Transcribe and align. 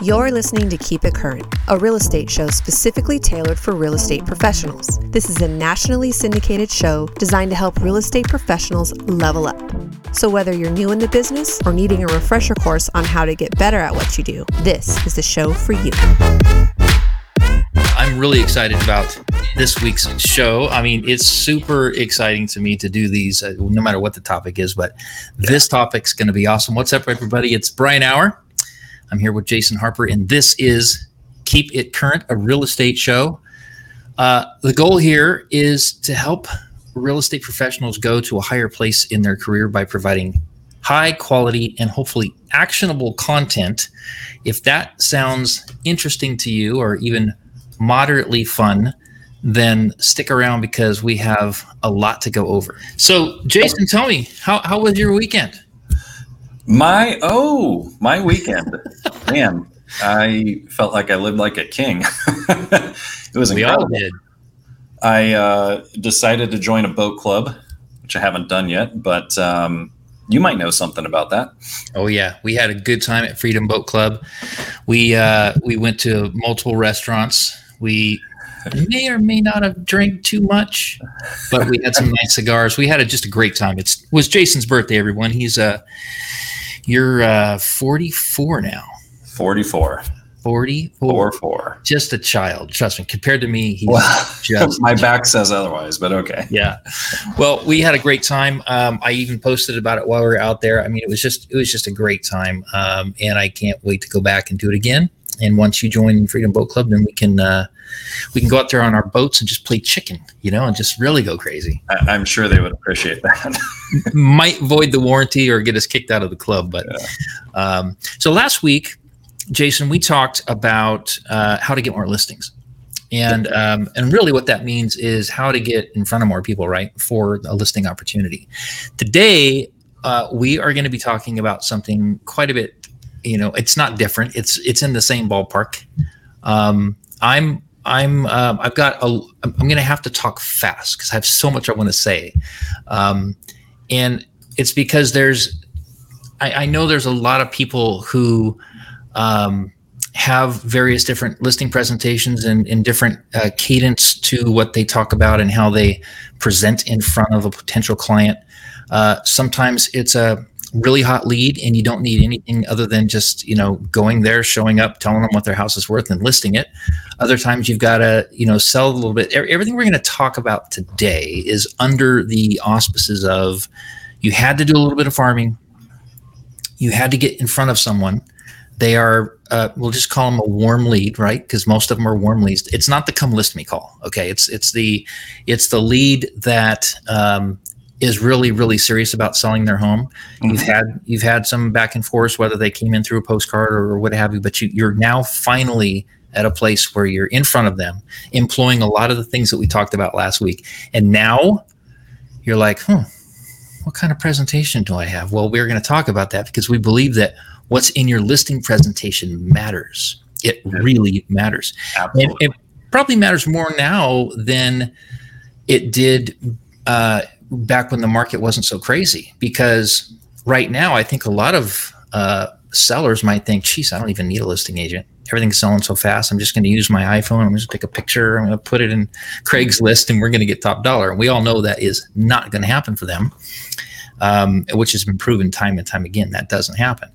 You're 0.00 0.30
listening 0.30 0.70
to 0.70 0.76
Keep 0.76 1.04
It 1.06 1.14
Current, 1.16 1.52
a 1.66 1.76
real 1.76 1.96
estate 1.96 2.30
show 2.30 2.46
specifically 2.50 3.18
tailored 3.18 3.58
for 3.58 3.74
real 3.74 3.94
estate 3.94 4.24
professionals. 4.24 5.00
This 5.10 5.28
is 5.28 5.42
a 5.42 5.48
nationally 5.48 6.12
syndicated 6.12 6.70
show 6.70 7.08
designed 7.18 7.50
to 7.50 7.56
help 7.56 7.80
real 7.80 7.96
estate 7.96 8.28
professionals 8.28 8.96
level 9.08 9.48
up. 9.48 9.60
So, 10.12 10.30
whether 10.30 10.54
you're 10.54 10.70
new 10.70 10.92
in 10.92 11.00
the 11.00 11.08
business 11.08 11.60
or 11.66 11.72
needing 11.72 12.04
a 12.04 12.06
refresher 12.06 12.54
course 12.54 12.88
on 12.94 13.02
how 13.02 13.24
to 13.24 13.34
get 13.34 13.58
better 13.58 13.78
at 13.78 13.92
what 13.92 14.16
you 14.16 14.22
do, 14.22 14.44
this 14.62 15.04
is 15.04 15.16
the 15.16 15.22
show 15.22 15.52
for 15.52 15.72
you. 15.72 15.90
I'm 17.96 18.20
really 18.20 18.40
excited 18.40 18.80
about 18.84 19.20
this 19.56 19.82
week's 19.82 20.06
show. 20.20 20.68
I 20.68 20.80
mean, 20.80 21.08
it's 21.08 21.26
super 21.26 21.90
exciting 21.90 22.46
to 22.48 22.60
me 22.60 22.76
to 22.76 22.88
do 22.88 23.08
these, 23.08 23.42
uh, 23.42 23.54
no 23.58 23.82
matter 23.82 23.98
what 23.98 24.14
the 24.14 24.20
topic 24.20 24.60
is, 24.60 24.74
but 24.74 24.92
this 25.36 25.66
topic's 25.66 26.12
going 26.12 26.28
to 26.28 26.32
be 26.32 26.46
awesome. 26.46 26.76
What's 26.76 26.92
up, 26.92 27.08
everybody? 27.08 27.52
It's 27.52 27.68
Bryan 27.68 28.04
Auer. 28.04 28.40
I'm 29.10 29.18
here 29.18 29.32
with 29.32 29.46
Jason 29.46 29.76
Harper, 29.76 30.06
and 30.06 30.28
this 30.28 30.54
is 30.58 31.08
Keep 31.44 31.74
It 31.74 31.92
Current, 31.92 32.24
a 32.28 32.36
real 32.36 32.62
estate 32.62 32.98
show. 32.98 33.40
Uh, 34.18 34.44
the 34.62 34.72
goal 34.72 34.98
here 34.98 35.46
is 35.50 35.92
to 35.92 36.14
help 36.14 36.46
real 36.94 37.18
estate 37.18 37.42
professionals 37.42 37.96
go 37.96 38.20
to 38.20 38.36
a 38.36 38.40
higher 38.40 38.68
place 38.68 39.06
in 39.06 39.22
their 39.22 39.36
career 39.36 39.68
by 39.68 39.84
providing 39.84 40.40
high 40.80 41.12
quality 41.12 41.74
and 41.78 41.88
hopefully 41.90 42.34
actionable 42.52 43.14
content. 43.14 43.88
If 44.44 44.62
that 44.64 45.00
sounds 45.00 45.64
interesting 45.84 46.36
to 46.38 46.50
you 46.50 46.78
or 46.78 46.96
even 46.96 47.32
moderately 47.80 48.44
fun, 48.44 48.92
then 49.42 49.92
stick 49.98 50.30
around 50.30 50.60
because 50.60 51.02
we 51.02 51.16
have 51.16 51.64
a 51.82 51.90
lot 51.90 52.20
to 52.22 52.30
go 52.30 52.46
over. 52.48 52.78
So, 52.96 53.40
Jason, 53.46 53.86
tell 53.86 54.08
me, 54.08 54.28
how, 54.40 54.60
how 54.64 54.80
was 54.80 54.98
your 54.98 55.12
weekend? 55.12 55.60
My 56.68 57.18
oh, 57.22 57.90
my 57.98 58.20
weekend, 58.20 58.76
man! 59.30 59.66
I 60.02 60.62
felt 60.68 60.92
like 60.92 61.10
I 61.10 61.16
lived 61.16 61.38
like 61.38 61.56
a 61.56 61.64
king. 61.64 62.02
it 62.28 63.34
was 63.34 63.54
we 63.54 63.62
incredible. 63.62 63.84
all 63.84 63.88
did. 63.88 64.12
I 65.02 65.32
uh, 65.32 65.84
decided 65.98 66.50
to 66.50 66.58
join 66.58 66.84
a 66.84 66.88
boat 66.88 67.18
club, 67.18 67.54
which 68.02 68.16
I 68.16 68.20
haven't 68.20 68.50
done 68.50 68.68
yet, 68.68 69.02
but 69.02 69.38
um, 69.38 69.90
you 70.28 70.40
might 70.40 70.58
know 70.58 70.68
something 70.68 71.06
about 71.06 71.30
that. 71.30 71.52
Oh 71.94 72.06
yeah, 72.06 72.36
we 72.42 72.54
had 72.54 72.68
a 72.68 72.74
good 72.74 73.00
time 73.00 73.24
at 73.24 73.38
Freedom 73.38 73.66
Boat 73.66 73.86
Club. 73.86 74.22
We 74.86 75.14
uh, 75.14 75.54
we 75.64 75.78
went 75.78 75.98
to 76.00 76.30
multiple 76.34 76.76
restaurants. 76.76 77.58
We 77.80 78.20
may 78.88 79.08
or 79.08 79.18
may 79.18 79.40
not 79.40 79.62
have 79.62 79.84
drank 79.84 80.22
too 80.22 80.40
much, 80.40 81.00
but 81.50 81.68
we 81.68 81.78
had 81.82 81.94
some 81.94 82.10
nice 82.10 82.34
cigars. 82.34 82.76
We 82.76 82.86
had 82.86 83.00
a, 83.00 83.04
just 83.04 83.24
a 83.24 83.28
great 83.28 83.56
time. 83.56 83.78
It's, 83.78 84.02
it 84.02 84.12
was 84.12 84.28
Jason's 84.28 84.66
birthday, 84.66 84.98
everyone. 84.98 85.30
He's 85.30 85.58
uh, 85.58 85.80
you're 86.84 87.22
uh, 87.22 87.58
44 87.58 88.62
now. 88.62 88.84
44. 89.26 90.02
44. 90.42 91.10
Four, 91.10 91.32
four. 91.32 91.80
Just 91.84 92.12
a 92.12 92.18
child. 92.18 92.70
Trust 92.70 92.98
me. 92.98 93.04
Compared 93.04 93.40
to 93.42 93.48
me, 93.48 93.74
he's 93.74 93.88
Well, 93.88 94.34
just 94.42 94.80
my 94.80 94.94
back 94.94 95.26
says 95.26 95.52
otherwise, 95.52 95.98
but 95.98 96.12
okay. 96.12 96.46
yeah. 96.48 96.78
Well, 97.36 97.62
we 97.66 97.80
had 97.80 97.94
a 97.94 97.98
great 97.98 98.22
time. 98.22 98.62
Um, 98.66 98.98
I 99.02 99.12
even 99.12 99.38
posted 99.38 99.76
about 99.76 99.98
it 99.98 100.06
while 100.06 100.20
we 100.20 100.26
were 100.28 100.40
out 100.40 100.62
there. 100.62 100.82
I 100.82 100.88
mean, 100.88 101.02
it 101.02 101.08
was 101.08 101.20
just 101.20 101.50
it 101.50 101.56
was 101.56 101.70
just 101.70 101.86
a 101.86 101.90
great 101.90 102.24
time, 102.24 102.64
um, 102.72 103.14
and 103.20 103.38
I 103.38 103.50
can't 103.50 103.78
wait 103.84 104.00
to 104.02 104.08
go 104.08 104.20
back 104.20 104.50
and 104.50 104.58
do 104.58 104.70
it 104.70 104.74
again. 104.74 105.10
And 105.40 105.56
once 105.56 105.82
you 105.82 105.88
join 105.88 106.26
Freedom 106.26 106.52
Boat 106.52 106.68
Club, 106.68 106.90
then 106.90 107.04
we 107.04 107.12
can 107.12 107.40
uh, 107.40 107.66
we 108.34 108.40
can 108.40 108.50
go 108.50 108.58
out 108.58 108.70
there 108.70 108.82
on 108.82 108.94
our 108.94 109.06
boats 109.06 109.40
and 109.40 109.48
just 109.48 109.64
play 109.64 109.80
chicken, 109.80 110.20
you 110.42 110.50
know, 110.50 110.64
and 110.64 110.76
just 110.76 110.98
really 111.00 111.22
go 111.22 111.36
crazy. 111.36 111.82
I, 111.88 111.96
I'm 112.08 112.24
sure 112.24 112.48
they 112.48 112.60
would 112.60 112.72
appreciate 112.72 113.22
that. 113.22 113.58
Might 114.14 114.58
void 114.58 114.92
the 114.92 115.00
warranty 115.00 115.50
or 115.50 115.60
get 115.60 115.76
us 115.76 115.86
kicked 115.86 116.10
out 116.10 116.22
of 116.22 116.30
the 116.30 116.36
club, 116.36 116.70
but 116.70 116.86
um, 117.54 117.96
so 118.18 118.32
last 118.32 118.62
week, 118.62 118.96
Jason, 119.50 119.88
we 119.88 119.98
talked 119.98 120.42
about 120.48 121.18
uh, 121.30 121.58
how 121.58 121.74
to 121.74 121.82
get 121.82 121.94
more 121.94 122.06
listings. 122.06 122.52
And 123.10 123.46
um, 123.48 123.88
and 123.96 124.12
really, 124.12 124.32
what 124.32 124.44
that 124.46 124.64
means 124.64 124.96
is 124.96 125.30
how 125.30 125.50
to 125.50 125.58
get 125.58 125.90
in 125.94 126.04
front 126.04 126.22
of 126.22 126.28
more 126.28 126.42
people, 126.42 126.68
right, 126.68 126.92
for 127.00 127.40
a 127.46 127.54
listing 127.54 127.86
opportunity. 127.86 128.46
Today, 128.98 129.70
uh, 130.04 130.28
we 130.32 130.58
are 130.58 130.72
going 130.74 130.84
to 130.84 130.90
be 130.90 130.98
talking 130.98 131.38
about 131.38 131.64
something 131.64 132.18
quite 132.26 132.50
a 132.50 132.54
bit. 132.54 132.77
You 133.28 133.38
know, 133.38 133.52
it's 133.52 133.76
not 133.76 133.98
different. 133.98 134.34
It's 134.34 134.58
it's 134.60 134.82
in 134.82 134.92
the 134.92 135.02
same 135.02 135.28
ballpark. 135.28 135.84
Um, 136.42 136.96
I'm 137.20 137.62
I'm 137.84 138.26
uh, 138.26 138.56
I've 138.60 138.74
got 138.74 139.02
a 139.02 139.20
I'm 139.42 139.52
going 139.52 139.76
to 139.76 139.82
have 139.82 140.02
to 140.02 140.10
talk 140.10 140.40
fast 140.40 140.96
because 140.96 141.10
I 141.10 141.14
have 141.14 141.26
so 141.26 141.50
much 141.50 141.68
I 141.68 141.72
want 141.72 141.88
to 141.88 141.92
say, 141.92 142.32
um, 142.86 143.36
and 143.90 144.26
it's 144.56 144.72
because 144.72 145.12
there's 145.12 145.64
I, 146.40 146.52
I 146.52 146.66
know 146.66 146.86
there's 146.86 147.06
a 147.06 147.10
lot 147.10 147.40
of 147.40 147.50
people 147.50 148.02
who 148.02 148.58
um, 149.14 149.72
have 150.14 150.62
various 150.62 151.04
different 151.04 151.40
listing 151.42 151.70
presentations 151.70 152.44
and, 152.44 152.66
and 152.66 152.84
different 152.84 153.18
uh, 153.34 153.50
cadence 153.56 154.18
to 154.18 154.50
what 154.50 154.72
they 154.72 154.84
talk 154.84 155.12
about 155.12 155.40
and 155.40 155.50
how 155.50 155.70
they 155.70 156.02
present 156.38 156.86
in 156.88 157.00
front 157.00 157.32
of 157.32 157.44
a 157.44 157.50
potential 157.50 157.94
client. 157.94 158.38
Uh, 158.90 159.22
sometimes 159.24 159.88
it's 159.94 160.14
a 160.14 160.44
really 160.74 161.02
hot 161.02 161.26
lead 161.26 161.58
and 161.58 161.76
you 161.76 161.82
don't 161.82 162.02
need 162.02 162.22
anything 162.22 162.66
other 162.68 162.86
than 162.86 163.08
just 163.08 163.46
you 163.46 163.54
know 163.54 163.76
going 163.90 164.22
there 164.22 164.42
showing 164.42 164.80
up 164.80 164.98
telling 164.98 165.22
them 165.22 165.30
what 165.32 165.44
their 165.44 165.54
house 165.54 165.76
is 165.76 165.88
worth 165.88 166.10
and 166.10 166.22
listing 166.22 166.54
it. 166.54 166.68
Other 167.20 167.38
times 167.38 167.68
you've 167.68 167.78
got 167.78 167.98
to 167.98 168.28
you 168.30 168.46
know 168.46 168.58
sell 168.58 168.90
a 168.90 168.92
little 168.92 169.14
bit. 169.14 169.32
Everything 169.32 169.74
we're 169.74 169.84
going 169.84 169.92
to 169.92 169.98
talk 170.00 170.38
about 170.38 170.70
today 170.70 171.42
is 171.46 171.72
under 171.78 172.22
the 172.22 172.60
auspices 172.64 173.24
of 173.24 173.68
you 174.20 174.32
had 174.32 174.58
to 174.58 174.64
do 174.64 174.76
a 174.76 174.78
little 174.80 174.96
bit 174.96 175.06
of 175.06 175.14
farming. 175.14 175.56
You 176.78 176.90
had 176.90 177.10
to 177.10 177.18
get 177.18 177.40
in 177.40 177.46
front 177.46 177.70
of 177.70 177.78
someone. 177.78 178.22
They 178.76 178.96
are 178.96 179.36
uh, 179.50 179.70
we'll 179.76 179.90
just 179.90 180.10
call 180.10 180.30
them 180.30 180.40
a 180.40 180.48
warm 180.48 180.86
lead 180.86 181.18
right? 181.18 181.42
Because 181.42 181.66
most 181.66 181.90
of 181.90 181.96
them 181.96 182.06
are 182.06 182.16
warm 182.16 182.42
leads. 182.42 182.66
It's 182.68 182.88
not 182.88 183.06
the 183.06 183.12
come 183.12 183.32
list 183.32 183.56
me 183.56 183.64
call 183.64 183.98
okay? 184.04 184.28
It's 184.30 184.48
it's 184.48 184.72
the 184.72 185.06
it's 185.46 185.68
the 185.68 185.80
lead 185.80 186.30
that 186.36 186.94
um, 187.08 187.58
is 188.00 188.20
really 188.20 188.52
really 188.52 188.78
serious 188.78 189.12
about 189.12 189.36
selling 189.36 189.64
their 189.64 189.76
home 189.76 190.08
you've 190.42 190.62
had 190.62 191.00
you've 191.04 191.22
had 191.22 191.46
some 191.46 191.72
back 191.72 191.94
and 191.94 192.04
forth 192.06 192.38
whether 192.38 192.56
they 192.56 192.70
came 192.70 192.94
in 192.94 193.02
through 193.02 193.18
a 193.18 193.22
postcard 193.22 193.72
or 193.72 193.98
what 193.98 194.12
have 194.12 194.32
you 194.32 194.40
but 194.40 194.60
you, 194.60 194.68
you're 194.72 194.94
now 194.94 195.22
finally 195.22 196.06
at 196.34 196.44
a 196.44 196.50
place 196.50 196.94
where 196.94 197.06
you're 197.06 197.26
in 197.26 197.42
front 197.42 197.66
of 197.66 197.76
them 197.76 198.00
employing 198.32 198.82
a 198.82 198.86
lot 198.86 199.10
of 199.10 199.16
the 199.16 199.24
things 199.24 199.50
that 199.50 199.58
we 199.58 199.66
talked 199.66 199.94
about 199.94 200.14
last 200.14 200.40
week 200.40 200.64
and 200.92 201.10
now 201.10 201.64
you're 202.44 202.56
like 202.56 202.78
hmm 202.80 203.02
what 203.88 203.94
kind 203.94 204.12
of 204.12 204.18
presentation 204.18 204.82
do 204.82 204.96
I 204.96 205.06
have? 205.06 205.32
Well, 205.32 205.48
we're 205.48 205.66
going 205.66 205.80
to 205.80 205.88
talk 205.88 206.08
about 206.08 206.28
that 206.32 206.44
because 206.44 206.68
we 206.68 206.76
believe 206.76 207.14
that 207.14 207.34
what's 207.68 207.88
in 207.90 208.06
your 208.06 208.20
listing 208.20 208.60
presentation 208.60 209.48
matters. 209.48 210.22
It 210.44 210.60
really 210.66 211.24
matters. 211.30 211.72
And 211.96 212.04
Absolutely. 212.04 212.46
it 212.46 212.52
probably 212.90 213.16
matters 213.16 213.46
more 213.46 213.72
now 213.78 214.28
than 214.36 214.94
it 215.68 215.90
did 215.90 216.36
uh, 216.86 217.22
back 217.50 217.90
when 217.90 218.00
the 218.00 218.08
market 218.08 218.40
wasn't 218.40 218.66
so 218.66 218.78
crazy. 218.78 219.34
Because 219.38 220.12
right 220.44 220.70
now, 220.70 220.94
I 220.94 221.02
think 221.02 221.24
a 221.24 221.30
lot 221.30 221.54
of 221.54 221.92
uh, 222.12 222.48
sellers 222.72 223.22
might 223.22 223.46
think, 223.46 223.64
geez, 223.64 223.92
I 223.92 223.98
don't 223.98 224.10
even 224.10 224.28
need 224.28 224.40
a 224.40 224.46
listing 224.46 224.78
agent. 224.78 225.06
Everything's 225.28 225.58
selling 225.58 225.82
so 225.82 225.94
fast. 225.94 226.32
I'm 226.32 226.38
just 226.38 226.54
going 226.54 226.64
to 226.64 226.70
use 226.70 226.88
my 226.88 227.20
iPhone. 227.20 227.44
I'm 227.44 227.54
just 227.54 227.68
going 227.68 227.78
to 227.78 227.86
take 227.86 227.90
a 227.90 227.94
picture. 227.94 228.38
I'm 228.38 228.46
going 228.46 228.58
to 228.58 228.62
put 228.62 228.80
it 228.80 228.90
in 228.90 229.08
Craigslist 229.44 230.08
and 230.08 230.20
we're 230.20 230.30
going 230.30 230.40
to 230.40 230.46
get 230.46 230.62
top 230.62 230.82
dollar. 230.82 231.10
And 231.10 231.18
we 231.18 231.28
all 231.28 231.42
know 231.42 231.60
that 231.60 231.82
is 231.82 232.08
not 232.14 232.50
going 232.50 232.62
to 232.62 232.68
happen 232.68 232.96
for 232.96 233.04
them, 233.04 233.30
um, 234.22 234.64
which 234.72 234.92
has 234.92 235.04
been 235.04 235.18
proven 235.18 235.50
time 235.50 235.76
and 235.76 235.86
time 235.86 236.06
again. 236.06 236.30
That 236.30 236.48
doesn't 236.48 236.76
happen. 236.76 237.10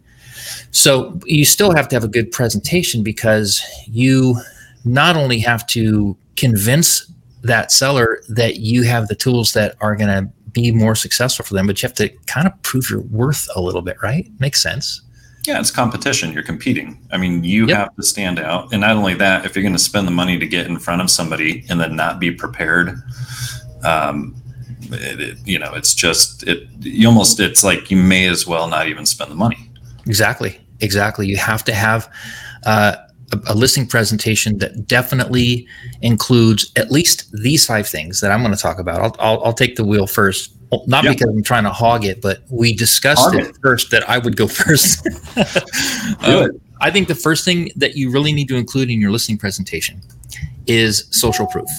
So 0.69 1.19
you 1.25 1.45
still 1.45 1.75
have 1.75 1.87
to 1.89 1.95
have 1.95 2.03
a 2.03 2.07
good 2.07 2.31
presentation 2.31 3.01
because 3.03 3.63
you 3.87 4.39
not 4.85 5.15
only 5.15 5.39
have 5.39 5.65
to 5.67 6.15
convince 6.35 7.11
that 7.43 7.71
seller 7.71 8.21
that 8.29 8.57
you 8.57 8.83
have 8.83 9.07
the 9.07 9.15
tools 9.15 9.53
that 9.53 9.75
are 9.81 9.95
going 9.95 10.09
to 10.09 10.29
be 10.51 10.71
more 10.71 10.95
successful 10.95 11.43
for 11.45 11.53
them, 11.53 11.67
but 11.67 11.81
you 11.81 11.87
have 11.87 11.95
to 11.95 12.09
kind 12.27 12.47
of 12.47 12.61
prove 12.61 12.89
your 12.89 13.01
worth 13.01 13.47
a 13.55 13.61
little 13.61 13.81
bit, 13.81 13.97
right? 14.01 14.29
Makes 14.39 14.61
sense. 14.61 15.01
Yeah, 15.45 15.59
it's 15.59 15.71
competition. 15.71 16.31
You're 16.31 16.43
competing. 16.43 16.97
I 17.11 17.17
mean, 17.17 17.43
you 17.43 17.67
Yep. 17.67 17.77
have 17.77 17.95
to 17.97 18.03
stand 18.03 18.39
out. 18.39 18.71
And 18.71 18.79
not 18.81 18.91
only 18.95 19.13
that, 19.15 19.45
if 19.45 19.55
you're 19.55 19.63
going 19.63 19.73
to 19.75 19.79
spend 19.79 20.07
the 20.07 20.11
money 20.11 20.39
to 20.39 20.47
get 20.47 20.67
in 20.67 20.79
front 20.79 21.01
of 21.01 21.09
somebody 21.11 21.65
and 21.69 21.79
then 21.81 21.95
not 21.97 22.19
be 22.19 22.31
prepared, 22.31 23.01
um, 23.83 24.35
it, 24.91 25.19
it- 25.19 25.37
you 25.45 25.59
know, 25.59 25.73
it's 25.73 25.93
just 25.93 26.43
it. 26.43 26.67
You 26.79 27.07
almost 27.07 27.39
it's 27.39 27.63
like 27.63 27.91
you 27.91 27.97
may 27.97 28.27
as 28.27 28.47
well 28.47 28.67
not 28.67 28.87
even 28.87 29.05
spend 29.05 29.31
the 29.31 29.35
money. 29.35 29.69
Exactly. 30.05 30.59
Exactly. 30.79 31.27
You 31.27 31.37
have 31.37 31.63
to 31.65 31.73
have 31.73 32.09
uh, 32.65 32.95
a, 33.33 33.53
a 33.53 33.55
listing 33.55 33.87
presentation 33.87 34.57
that 34.59 34.87
definitely 34.87 35.67
includes 36.01 36.71
at 36.75 36.91
least 36.91 37.31
these 37.33 37.65
five 37.65 37.87
things 37.87 38.19
that 38.21 38.31
I'm 38.31 38.41
going 38.41 38.53
to 38.55 38.61
talk 38.61 38.79
about. 38.79 39.01
I'll, 39.01 39.15
I'll, 39.19 39.43
I'll 39.45 39.53
take 39.53 39.75
the 39.75 39.83
wheel 39.83 40.07
first. 40.07 40.53
Not 40.87 41.03
Yeah. 41.03 41.11
because 41.11 41.29
I'm 41.29 41.43
trying 41.43 41.65
to 41.65 41.69
hog 41.69 42.03
it, 42.05 42.21
but 42.21 42.39
we 42.49 42.73
discussed 42.75 43.21
Hog 43.21 43.35
it 43.35 43.47
it. 43.47 43.57
first 43.61 43.91
that 43.91 44.09
I 44.09 44.17
would 44.17 44.35
go 44.37 44.47
first. 44.61 45.07
Um. 46.21 46.49
I 46.81 46.91
think 46.91 47.07
the 47.07 47.15
first 47.15 47.45
thing 47.45 47.69
that 47.77 47.95
you 47.95 48.11
really 48.11 48.33
need 48.33 48.47
to 48.49 48.55
include 48.57 48.89
in 48.89 48.99
your 48.99 49.11
listing 49.11 49.37
presentation 49.37 50.01
is 50.67 51.07
social 51.11 51.47
proof. 51.47 51.69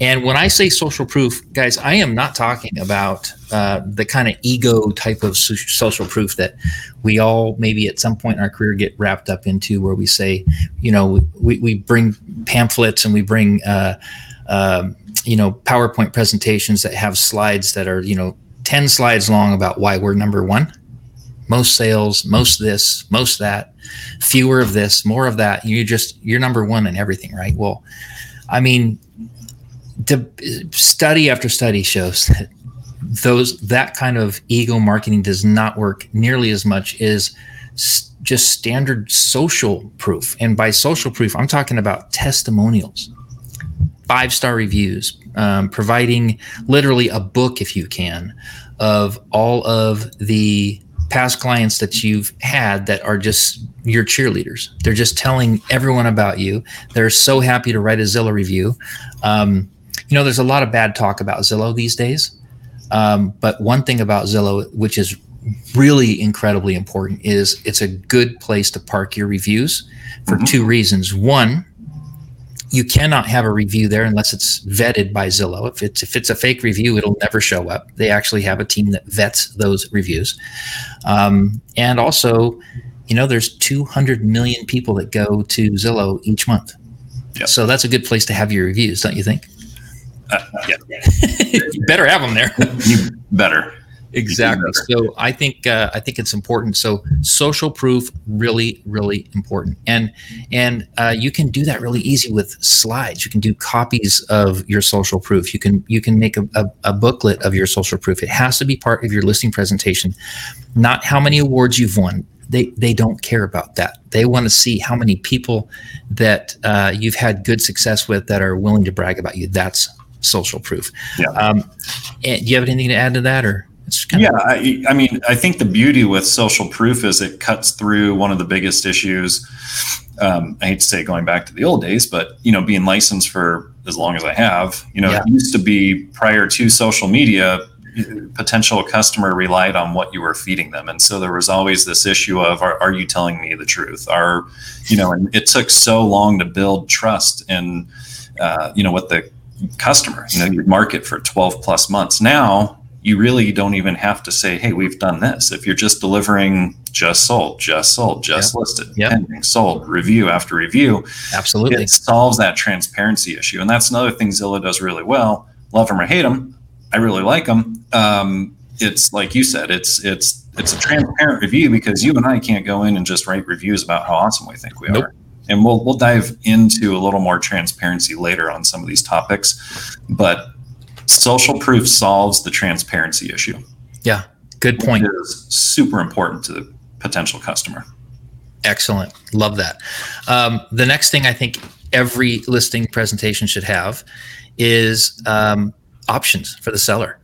And 0.00 0.24
when 0.24 0.36
I 0.36 0.48
say 0.48 0.70
social 0.70 1.04
proof, 1.04 1.42
guys, 1.52 1.76
I 1.76 1.94
am 1.94 2.14
not 2.14 2.34
talking 2.34 2.78
about 2.78 3.30
uh, 3.52 3.82
the 3.84 4.06
kind 4.06 4.28
of 4.28 4.36
ego 4.40 4.90
type 4.92 5.22
of 5.22 5.36
social 5.36 6.06
proof 6.06 6.36
that 6.36 6.54
we 7.02 7.18
all 7.18 7.54
maybe 7.58 7.86
at 7.86 8.00
some 8.00 8.16
point 8.16 8.38
in 8.38 8.42
our 8.42 8.48
career 8.48 8.72
get 8.72 8.98
wrapped 8.98 9.28
up 9.28 9.46
into, 9.46 9.82
where 9.82 9.94
we 9.94 10.06
say, 10.06 10.46
you 10.80 10.90
know, 10.90 11.20
we, 11.38 11.58
we 11.58 11.74
bring 11.74 12.16
pamphlets 12.46 13.04
and 13.04 13.12
we 13.12 13.20
bring, 13.20 13.62
uh, 13.64 14.00
uh, 14.48 14.88
you 15.24 15.36
know, 15.36 15.52
PowerPoint 15.52 16.14
presentations 16.14 16.82
that 16.82 16.94
have 16.94 17.18
slides 17.18 17.74
that 17.74 17.86
are, 17.86 18.00
you 18.00 18.14
know, 18.14 18.34
10 18.64 18.88
slides 18.88 19.28
long 19.28 19.52
about 19.52 19.78
why 19.78 19.98
we're 19.98 20.14
number 20.14 20.42
one. 20.42 20.72
Most 21.48 21.76
sales, 21.76 22.24
most 22.24 22.58
this, 22.58 23.10
most 23.10 23.38
that, 23.40 23.74
fewer 24.20 24.60
of 24.60 24.72
this, 24.72 25.04
more 25.04 25.26
of 25.26 25.36
that. 25.36 25.64
You 25.64 25.84
just, 25.84 26.16
you're 26.22 26.40
number 26.40 26.64
one 26.64 26.86
in 26.86 26.96
everything, 26.96 27.34
right? 27.34 27.54
Well, 27.54 27.82
I 28.48 28.60
mean, 28.60 28.98
study 30.70 31.30
after 31.30 31.48
study 31.48 31.82
shows 31.82 32.26
that 32.26 32.48
those 33.02 33.58
that 33.60 33.96
kind 33.96 34.18
of 34.18 34.40
ego 34.48 34.78
marketing 34.78 35.22
does 35.22 35.44
not 35.44 35.76
work 35.76 36.08
nearly 36.12 36.50
as 36.50 36.64
much 36.64 37.00
as 37.00 37.34
just 38.22 38.50
standard 38.50 39.10
social 39.10 39.90
proof. 39.98 40.36
And 40.40 40.56
by 40.56 40.70
social 40.70 41.10
proof, 41.10 41.34
I'm 41.34 41.46
talking 41.46 41.78
about 41.78 42.12
testimonials, 42.12 43.10
five 44.06 44.32
star 44.32 44.54
reviews, 44.54 45.16
um, 45.36 45.68
providing 45.68 46.38
literally 46.66 47.08
a 47.08 47.20
book, 47.20 47.60
if 47.60 47.74
you 47.74 47.86
can, 47.86 48.34
of 48.78 49.18
all 49.30 49.66
of 49.66 50.10
the 50.18 50.80
past 51.08 51.40
clients 51.40 51.78
that 51.78 52.04
you've 52.04 52.32
had 52.40 52.86
that 52.86 53.02
are 53.02 53.18
just 53.18 53.60
your 53.84 54.04
cheerleaders. 54.04 54.68
They're 54.84 54.94
just 54.94 55.18
telling 55.18 55.60
everyone 55.70 56.06
about 56.06 56.38
you. 56.38 56.62
They're 56.94 57.10
so 57.10 57.40
happy 57.40 57.72
to 57.72 57.80
write 57.80 57.98
a 57.98 58.04
Zillow 58.04 58.32
review. 58.32 58.76
Um, 59.22 59.68
you 60.10 60.16
know, 60.16 60.24
there's 60.24 60.40
a 60.40 60.44
lot 60.44 60.62
of 60.62 60.72
bad 60.72 60.94
talk 60.94 61.20
about 61.20 61.40
Zillow 61.40 61.74
these 61.74 61.94
days. 61.94 62.36
Um, 62.90 63.30
but 63.40 63.60
one 63.60 63.84
thing 63.84 64.00
about 64.00 64.26
Zillow, 64.26 64.72
which 64.74 64.98
is 64.98 65.16
really 65.76 66.20
incredibly 66.20 66.74
important, 66.74 67.20
is 67.24 67.62
it's 67.64 67.80
a 67.80 67.86
good 67.86 68.38
place 68.40 68.70
to 68.72 68.80
park 68.80 69.16
your 69.16 69.28
reviews 69.28 69.88
for 70.26 70.34
mm-hmm. 70.34 70.44
two 70.44 70.64
reasons. 70.64 71.14
One, 71.14 71.64
you 72.70 72.84
cannot 72.84 73.26
have 73.26 73.44
a 73.44 73.52
review 73.52 73.86
there 73.86 74.02
unless 74.02 74.32
it's 74.32 74.60
vetted 74.66 75.12
by 75.12 75.28
Zillow. 75.28 75.68
If 75.68 75.82
it's 75.82 76.02
if 76.02 76.16
it's 76.16 76.28
a 76.28 76.34
fake 76.34 76.64
review, 76.64 76.98
it'll 76.98 77.16
never 77.20 77.40
show 77.40 77.68
up. 77.68 77.86
They 77.94 78.10
actually 78.10 78.42
have 78.42 78.58
a 78.58 78.64
team 78.64 78.90
that 78.90 79.06
vets 79.06 79.54
those 79.54 79.90
reviews. 79.92 80.38
Um, 81.04 81.62
and 81.76 82.00
also, 82.00 82.60
you 83.06 83.14
know, 83.14 83.28
there's 83.28 83.56
200 83.58 84.24
million 84.24 84.66
people 84.66 84.94
that 84.94 85.12
go 85.12 85.42
to 85.42 85.70
Zillow 85.72 86.20
each 86.24 86.48
month. 86.48 86.72
Yep. 87.38 87.48
So 87.48 87.66
that's 87.66 87.84
a 87.84 87.88
good 87.88 88.04
place 88.04 88.24
to 88.26 88.32
have 88.34 88.50
your 88.50 88.66
reviews, 88.66 89.00
don't 89.02 89.16
you 89.16 89.22
think? 89.22 89.46
Uh, 90.32 90.44
yeah. 90.68 90.76
you 91.72 91.84
better 91.86 92.06
have 92.06 92.20
them 92.20 92.34
there. 92.34 92.52
you 92.86 93.10
better. 93.32 93.74
Exactly. 94.12 94.72
So 94.72 95.14
I 95.16 95.30
think 95.30 95.66
uh, 95.66 95.90
I 95.94 96.00
think 96.00 96.18
it's 96.18 96.34
important. 96.34 96.76
So 96.76 97.04
social 97.22 97.70
proof 97.70 98.10
really 98.26 98.82
really 98.84 99.28
important, 99.34 99.78
and 99.86 100.12
and 100.50 100.88
uh, 100.98 101.14
you 101.16 101.30
can 101.30 101.48
do 101.48 101.64
that 101.64 101.80
really 101.80 102.00
easy 102.00 102.32
with 102.32 102.50
slides. 102.62 103.24
You 103.24 103.30
can 103.30 103.40
do 103.40 103.54
copies 103.54 104.20
of 104.28 104.68
your 104.68 104.82
social 104.82 105.20
proof. 105.20 105.54
You 105.54 105.60
can 105.60 105.84
you 105.86 106.00
can 106.00 106.18
make 106.18 106.36
a, 106.36 106.48
a, 106.54 106.66
a 106.84 106.92
booklet 106.92 107.40
of 107.42 107.54
your 107.54 107.66
social 107.66 107.98
proof. 107.98 108.22
It 108.22 108.28
has 108.28 108.58
to 108.58 108.64
be 108.64 108.76
part 108.76 109.04
of 109.04 109.12
your 109.12 109.22
listing 109.22 109.52
presentation, 109.52 110.14
not 110.74 111.04
how 111.04 111.20
many 111.20 111.38
awards 111.38 111.78
you've 111.78 111.96
won. 111.96 112.26
They 112.48 112.66
they 112.76 112.92
don't 112.92 113.22
care 113.22 113.44
about 113.44 113.76
that. 113.76 113.98
They 114.10 114.24
want 114.24 114.44
to 114.44 114.50
see 114.50 114.78
how 114.78 114.96
many 114.96 115.16
people 115.16 115.70
that 116.10 116.56
uh, 116.64 116.92
you've 116.98 117.14
had 117.14 117.44
good 117.44 117.60
success 117.60 118.08
with 118.08 118.26
that 118.26 118.42
are 118.42 118.56
willing 118.56 118.84
to 118.86 118.92
brag 118.92 119.20
about 119.20 119.36
you. 119.36 119.46
That's 119.46 119.88
social 120.20 120.60
proof. 120.60 120.90
Yeah. 121.18 121.30
Um, 121.30 121.70
do 122.22 122.36
you 122.36 122.56
have 122.56 122.68
anything 122.68 122.88
to 122.88 122.94
add 122.94 123.14
to 123.14 123.20
that, 123.22 123.44
or? 123.44 123.66
yeah, 124.16 124.28
of- 124.28 124.34
I, 124.36 124.82
I 124.88 124.94
mean, 124.94 125.20
I 125.28 125.34
think 125.34 125.58
the 125.58 125.64
beauty 125.64 126.04
with 126.04 126.26
social 126.26 126.68
proof 126.68 127.04
is 127.04 127.20
it 127.20 127.40
cuts 127.40 127.72
through 127.72 128.14
one 128.14 128.30
of 128.30 128.38
the 128.38 128.44
biggest 128.44 128.86
issues. 128.86 129.46
Um, 130.20 130.58
I 130.60 130.66
hate 130.66 130.80
to 130.80 130.86
say 130.86 131.02
going 131.02 131.24
back 131.24 131.46
to 131.46 131.54
the 131.54 131.64
old 131.64 131.80
days, 131.80 132.06
but 132.06 132.38
you 132.42 132.52
know, 132.52 132.62
being 132.62 132.84
licensed 132.84 133.30
for 133.30 133.72
as 133.86 133.96
long 133.96 134.16
as 134.16 134.24
I 134.24 134.34
have, 134.34 134.84
you 134.92 135.00
know, 135.00 135.10
yeah. 135.10 135.22
it 135.26 135.28
used 135.28 135.52
to 135.54 135.58
be 135.58 136.04
prior 136.12 136.46
to 136.46 136.68
social 136.68 137.08
media, 137.08 137.66
potential 138.34 138.84
customer 138.84 139.34
relied 139.34 139.76
on 139.76 139.94
what 139.94 140.12
you 140.12 140.20
were 140.20 140.34
feeding 140.34 140.70
them, 140.70 140.88
and 140.88 141.00
so 141.00 141.18
there 141.18 141.32
was 141.32 141.48
always 141.48 141.86
this 141.86 142.06
issue 142.06 142.40
of, 142.40 142.62
are, 142.62 142.80
are 142.80 142.92
you 142.92 143.06
telling 143.06 143.40
me 143.40 143.54
the 143.54 143.64
truth? 143.64 144.08
Are 144.08 144.44
you 144.86 144.96
know, 144.96 145.12
and 145.12 145.34
it 145.34 145.46
took 145.46 145.70
so 145.70 146.04
long 146.04 146.38
to 146.38 146.44
build 146.44 146.88
trust 146.88 147.42
and 147.48 147.88
uh, 148.38 148.72
you 148.76 148.84
know 148.84 148.92
what 148.92 149.08
the 149.08 149.30
customer. 149.78 150.26
You 150.30 150.40
know, 150.40 150.44
you 150.46 150.62
market 150.64 151.06
for 151.06 151.20
12 151.20 151.62
plus 151.62 151.90
months. 151.90 152.20
Now 152.20 152.80
you 153.02 153.16
really 153.16 153.50
don't 153.50 153.74
even 153.74 153.94
have 153.94 154.22
to 154.22 154.32
say, 154.32 154.58
hey, 154.58 154.72
we've 154.72 154.98
done 154.98 155.20
this. 155.20 155.52
If 155.52 155.66
you're 155.66 155.74
just 155.74 156.00
delivering 156.00 156.76
just 156.92 157.26
sold, 157.26 157.60
just 157.60 157.94
sold, 157.94 158.22
just 158.22 158.52
yep. 158.52 158.60
listed, 158.60 158.88
yep. 158.96 159.10
pending, 159.12 159.42
sold, 159.42 159.88
review 159.88 160.28
after 160.28 160.56
review. 160.56 161.04
Absolutely. 161.34 161.84
It 161.84 161.88
solves 161.88 162.36
that 162.38 162.56
transparency 162.56 163.38
issue. 163.38 163.60
And 163.60 163.70
that's 163.70 163.90
another 163.90 164.10
thing 164.10 164.28
Zillow 164.28 164.62
does 164.62 164.80
really 164.80 165.02
well. 165.02 165.48
Love 165.72 165.88
them 165.88 166.00
or 166.00 166.06
hate 166.06 166.22
them. 166.22 166.58
I 166.92 166.98
really 166.98 167.22
like 167.22 167.46
them. 167.46 167.84
Um, 167.92 168.56
it's 168.80 169.12
like 169.12 169.34
you 169.34 169.44
said, 169.44 169.70
it's 169.70 170.04
it's 170.04 170.44
it's 170.58 170.72
a 170.72 170.78
transparent 170.80 171.42
review 171.42 171.70
because 171.70 172.04
you 172.04 172.12
and 172.14 172.26
I 172.26 172.40
can't 172.40 172.66
go 172.66 172.82
in 172.82 172.96
and 172.96 173.06
just 173.06 173.26
write 173.26 173.46
reviews 173.46 173.84
about 173.84 174.06
how 174.06 174.14
awesome 174.14 174.48
we 174.48 174.56
think 174.56 174.80
we 174.80 174.88
nope. 174.88 175.04
are 175.04 175.14
and 175.50 175.64
we'll 175.64 175.84
we'll 175.84 175.96
dive 175.96 176.36
into 176.44 176.96
a 176.96 176.98
little 176.98 177.20
more 177.20 177.38
transparency 177.38 178.14
later 178.14 178.50
on 178.50 178.64
some 178.64 178.80
of 178.80 178.86
these 178.86 179.02
topics 179.02 179.96
but 180.08 180.48
social 181.06 181.58
proof 181.58 181.88
solves 181.88 182.42
the 182.44 182.50
transparency 182.50 183.32
issue. 183.32 183.58
Yeah 184.02 184.24
good 184.60 184.78
point. 184.78 185.04
it 185.04 185.10
is 185.22 185.46
super 185.48 186.00
important 186.00 186.44
to 186.44 186.52
the 186.52 186.72
potential 186.98 187.40
customer. 187.40 187.84
Excellent. 188.64 189.12
Love 189.32 189.56
that. 189.56 189.80
Um, 190.28 190.60
the 190.70 190.86
next 190.86 191.10
thing 191.10 191.26
i 191.26 191.32
think 191.32 191.58
every 191.92 192.38
listing 192.46 192.86
presentation 192.86 193.46
should 193.46 193.64
have 193.64 194.04
is 194.58 195.20
um, 195.26 195.74
options 196.08 196.54
for 196.56 196.70
the 196.70 196.78
seller. 196.78 197.18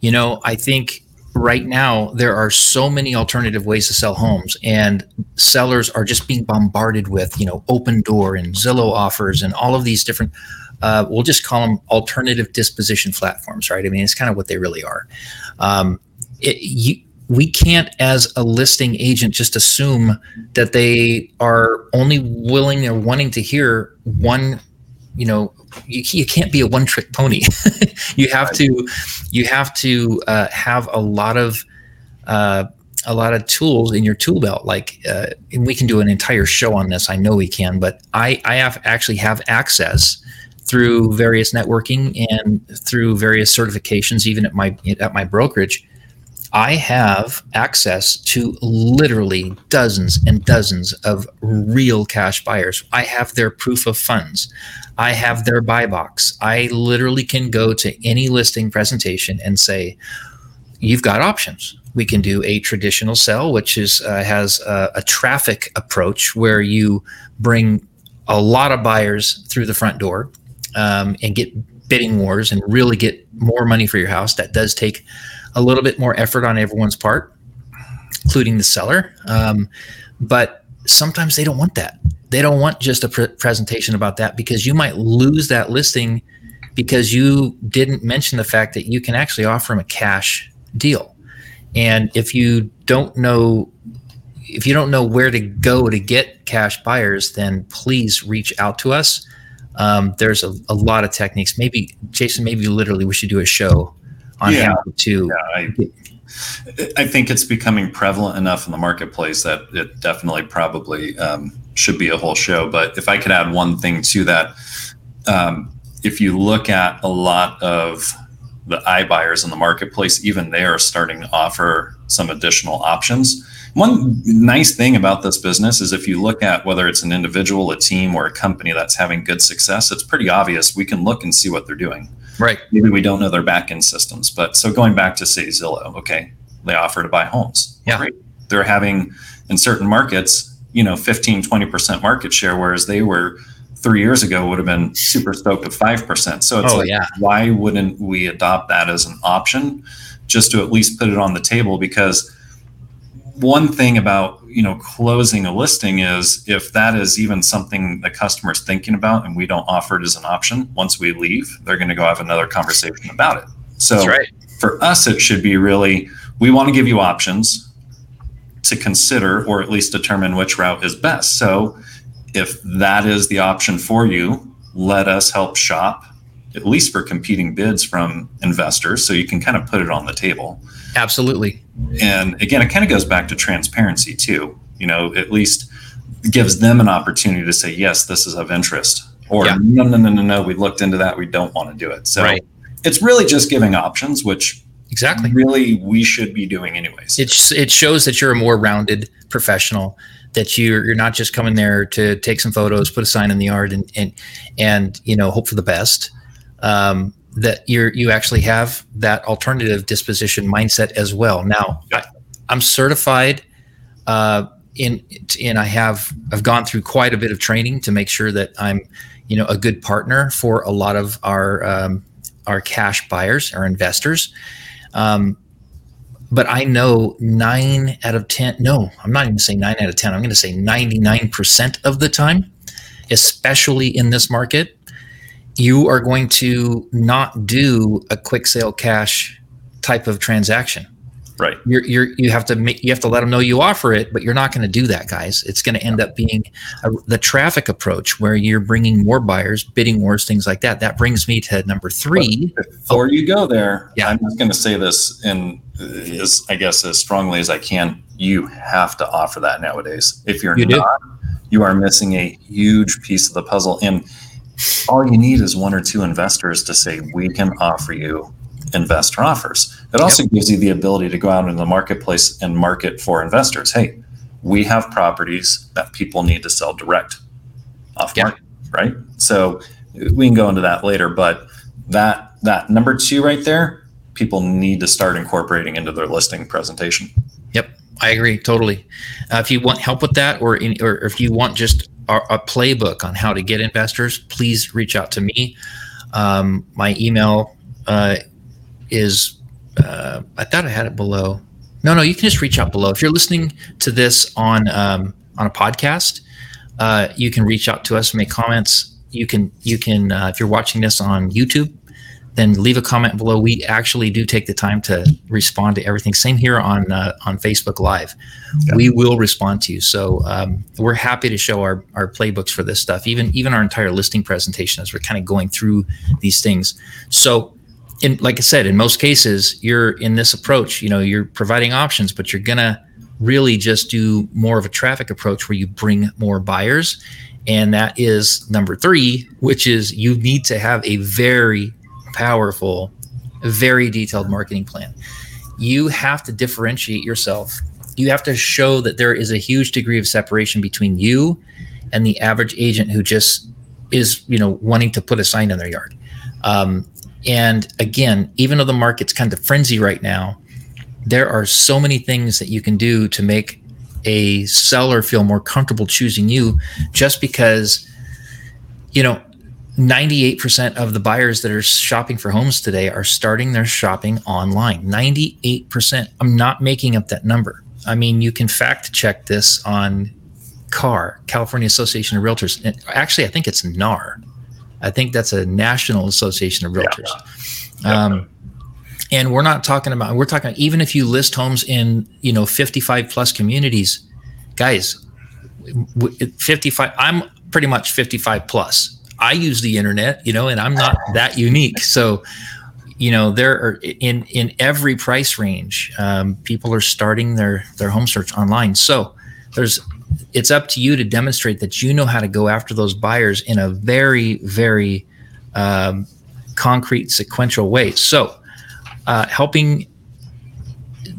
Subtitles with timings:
[0.00, 1.02] You know i think
[1.34, 6.26] right now there are so many alternative ways to sell homes and sellers are just
[6.26, 10.32] being bombarded with you know Opendoor and zillow offers and all of these different
[10.80, 13.84] uh, we'll just call them alternative disposition platforms right?
[13.84, 15.06] I mean it's kind of what they really are.
[15.58, 16.00] Um,
[16.40, 20.18] it, you, we can't as a listing agent just assume
[20.54, 24.60] that they are only willing or wanting to hear one
[25.18, 25.52] you know
[25.86, 27.42] you, you can't be a one trick pony.
[28.16, 28.88] You have to
[29.30, 31.64] you have to uh, have a lot of
[32.26, 32.64] uh,
[33.06, 34.64] a lot of tools in your tool belt.
[34.64, 37.10] Like uh, and we can do an entire show on this.
[37.10, 40.22] I know we can but i i have actually have access
[40.68, 45.86] through various networking and through various certifications even at my at my brokerage
[46.52, 52.84] I have access to literally dozens and dozens of real cash buyers.
[52.92, 54.52] I have their proof of funds.
[54.96, 56.36] I have their buy box.
[56.40, 59.96] I literally can go to any listing presentation and say,
[60.80, 65.02] "You've got options." We can do a traditional sell, which is uh, has a, a
[65.02, 67.02] traffic approach where you
[67.38, 67.86] bring
[68.26, 70.30] a lot of buyers through the front door
[70.76, 71.52] um, and get
[71.88, 74.34] bidding wars and really get more money for your house.
[74.34, 75.04] That does take
[75.58, 77.34] a little bit more effort on everyone's part,
[78.24, 79.14] including the seller.
[79.26, 79.68] Um,
[80.20, 81.98] but sometimes they don't want that
[82.30, 86.22] they don't want just a pre- presentation about that because you might lose that listing
[86.74, 91.16] because you didn't mention the fact that you can actually offer them a cash deal.
[91.74, 93.70] And if you don't know
[94.50, 98.78] if you don't know where to go to get cash buyers, then please reach out
[98.78, 99.26] to us.
[99.76, 101.58] Um, there's a, a lot of techniques.
[101.58, 103.94] Maybe Jason, maybe literally we should do a show
[104.40, 104.68] on Yeah.
[104.68, 105.26] how to.
[105.26, 105.68] Yeah, I,
[106.96, 111.98] I think it's becoming prevalent enough in the marketplace that it definitely probably um, should
[111.98, 112.70] be a whole show.
[112.70, 114.54] But if I could add one thing to that,
[115.26, 115.72] um,
[116.04, 118.14] if you look at a lot of
[118.66, 123.44] the iBuyers in the marketplace, even they are starting to offer some additional options.
[123.74, 127.70] One nice thing about this business is if you look at whether it's an individual,
[127.70, 130.76] a team, or a company that's having good success, it's pretty obvious.
[130.76, 132.58] We can look and see what they're doing Right.
[132.70, 134.30] maybe we don't know their back end systems.
[134.30, 136.32] But so going back to say Zillow, okay,
[136.64, 137.80] they offer to buy homes.
[137.86, 137.98] Yeah.
[137.98, 138.14] Great.
[138.48, 139.12] They're having
[139.48, 143.38] in certain markets, you know, 15, 20% market share, whereas they were
[143.76, 146.42] three years ago would have been super stoked at 5%.
[146.42, 147.06] So it's Oh, like, yeah.
[147.18, 149.84] why wouldn't we adopt that as an option
[150.26, 151.78] just to at least put it on the table?
[151.78, 152.34] Because
[153.34, 158.10] one thing about you know closing a listing is if that is even something the
[158.10, 161.76] customer's thinking about and we don't offer it as an option once we leave they're
[161.76, 164.28] going to go have another conversation about it so That's right.
[164.58, 167.72] for us it should be really we want to give you options
[168.62, 171.78] to consider or at least determine which route is best so
[172.34, 176.04] if that is the option for you let us help shop
[176.56, 180.06] at least for competing bids from investors so you can kind of put it on
[180.06, 180.60] the table
[180.96, 181.62] Absolutely.
[182.00, 185.70] and again it kind of goes back to transparency too you know at least
[186.30, 189.58] gives them an opportunity to say yes this is of interest or Yeah.
[189.60, 192.06] no no no no no we looked into that we don't want to do it
[192.06, 192.42] so Right.
[192.84, 195.30] it's really just giving options which Exactly.
[195.32, 199.98] really we should be doing anyways It's it shows that you're a more rounded professional.
[200.32, 203.36] That you're you're not just coming there to take some photos, put a sign in
[203.38, 204.12] the yard, and and
[204.58, 206.10] and you know hope for the best.
[206.60, 211.44] Um, that you're you actually have that alternative disposition mindset as well.
[211.44, 212.02] Now, I,
[212.48, 213.42] I'm certified
[214.06, 215.04] uh, in
[215.40, 218.52] and I have I've gone through quite a bit of training to make sure that
[218.58, 218.80] I'm
[219.28, 222.04] you know a good partner for a lot of our um,
[222.46, 224.32] our cash buyers, our investors.
[224.94, 225.36] Um,
[226.30, 229.96] but I know nine out of 10, no, I'm not even saying nine out of
[229.96, 230.12] 10.
[230.12, 232.52] I'm going to say 99% of the time,
[233.10, 234.77] especially in this market,
[235.58, 239.40] you are going to not do a quick sale cash
[239.82, 240.86] type of transaction.
[241.38, 243.92] right You're, you're, you have to make, you have to let them know you offer
[243.92, 245.42] it, but you're not going to do that, guys.
[245.44, 246.44] It's going to end up being
[246.84, 250.80] a, the traffic approach where you're bringing more buyers, bidding wars, things like that.
[250.80, 252.54] That brings me to number three.
[252.56, 254.08] before you go there Yeah.
[254.08, 255.60] i'm just going to say this in
[256.20, 260.42] as i guess as strongly as i can you have to offer that nowadays if
[260.42, 260.76] you're You do.
[260.78, 261.00] not
[261.50, 264.04] you are missing a huge piece of the puzzle and
[264.88, 268.32] all you need is one or two investors to say we can offer you
[268.74, 269.80] investor offers.
[269.94, 273.22] It also gives you the ability to go out in the marketplace and market for
[273.22, 273.72] investors.
[273.72, 274.02] Hey
[274.42, 277.16] we have properties that people need to sell direct
[277.96, 278.94] off market right?
[279.16, 279.60] So
[279.94, 281.48] we can go into that later but
[281.88, 283.88] that that number two right there
[284.18, 287.08] people need to start incorporating into their listing presentation.
[287.54, 288.84] Yep, I agree totally.
[289.30, 292.38] Uh, if you want help with that, or in, or if you want just a,
[292.38, 295.56] playbook on how to get investors, please reach out to me.
[296.12, 298.16] Um, my email uh,
[298.90, 299.38] is
[299.84, 301.40] uh, I thought I had it below.
[301.84, 302.90] No, no, you can just reach out below.
[302.90, 306.22] If you're listening to this on um, on a podcast,
[306.78, 308.96] uh, you can reach out to us, make comments.
[309.10, 311.72] You can you can uh, if you're watching this on YouTube,
[312.38, 313.36] then leave a comment below.
[313.36, 316.14] We actually do take the time to respond to everything.
[316.14, 318.14] Same here on uh, on Facebook Live.
[318.76, 319.80] We will respond to you.
[319.80, 323.08] So um, we're happy to show our our playbooks for this stuff.
[323.08, 325.84] Even even our entire listing presentation as we're kind of going through
[326.20, 326.80] these things.
[327.10, 327.54] So.
[328.00, 330.82] In, like I said, in most cases, you're in this approach.
[330.82, 332.80] You know, you're providing options, but you're gonna
[333.18, 337.02] really just do more of a traffic approach where you bring more buyers,
[337.48, 341.72] and that is number three, which is you need to have a very
[342.14, 342.92] powerful,
[343.42, 344.94] very detailed marketing plan.
[345.58, 347.58] You have to differentiate yourself.
[347.96, 351.42] You have to show that there is a huge degree of separation between you
[351.92, 353.48] and the average agent who just
[353.90, 355.96] is, you know, wanting to put a sign in their yard.
[356.44, 356.86] Um,
[357.26, 360.40] and again, even though the market's kind of frenzy right now,
[361.06, 363.62] there are so many things that you can do to make
[364.04, 366.58] a seller feel more comfortable choosing you
[366.92, 367.88] just because,
[368.92, 369.20] you know,
[369.78, 374.82] 98% of the buyers that are shopping for homes today are starting their shopping online.
[374.82, 376.08] 98%.
[376.20, 377.62] I'm not making up that number.
[377.86, 380.10] I mean, you can fact check this on
[380.70, 382.62] CAR, California Association of Realtors.
[382.64, 384.20] And actually, I think it's NAR.
[384.80, 387.84] I think that's a National Association of Realtors.
[387.84, 388.28] Um,
[389.12, 392.46] and we're not talking about, we're talking, even if you list homes in, you know,
[392.46, 394.00] 55 plus communities,
[394.56, 395.04] guys,
[396.38, 398.97] 55, I'm pretty much 55 plus.
[399.18, 401.80] I use the internet, you know, and I'm not that unique.
[401.80, 402.22] So,
[402.98, 407.90] you know, there are in in every price range, um, people are starting their their
[407.90, 408.74] home search online.
[408.74, 409.14] So,
[409.54, 409.80] there's
[410.32, 413.40] it's up to you to demonstrate that you know how to go after those buyers
[413.42, 415.06] in a very very
[415.54, 416.06] um,
[416.56, 417.92] concrete sequential way.
[417.92, 418.36] So,
[419.06, 419.86] uh, helping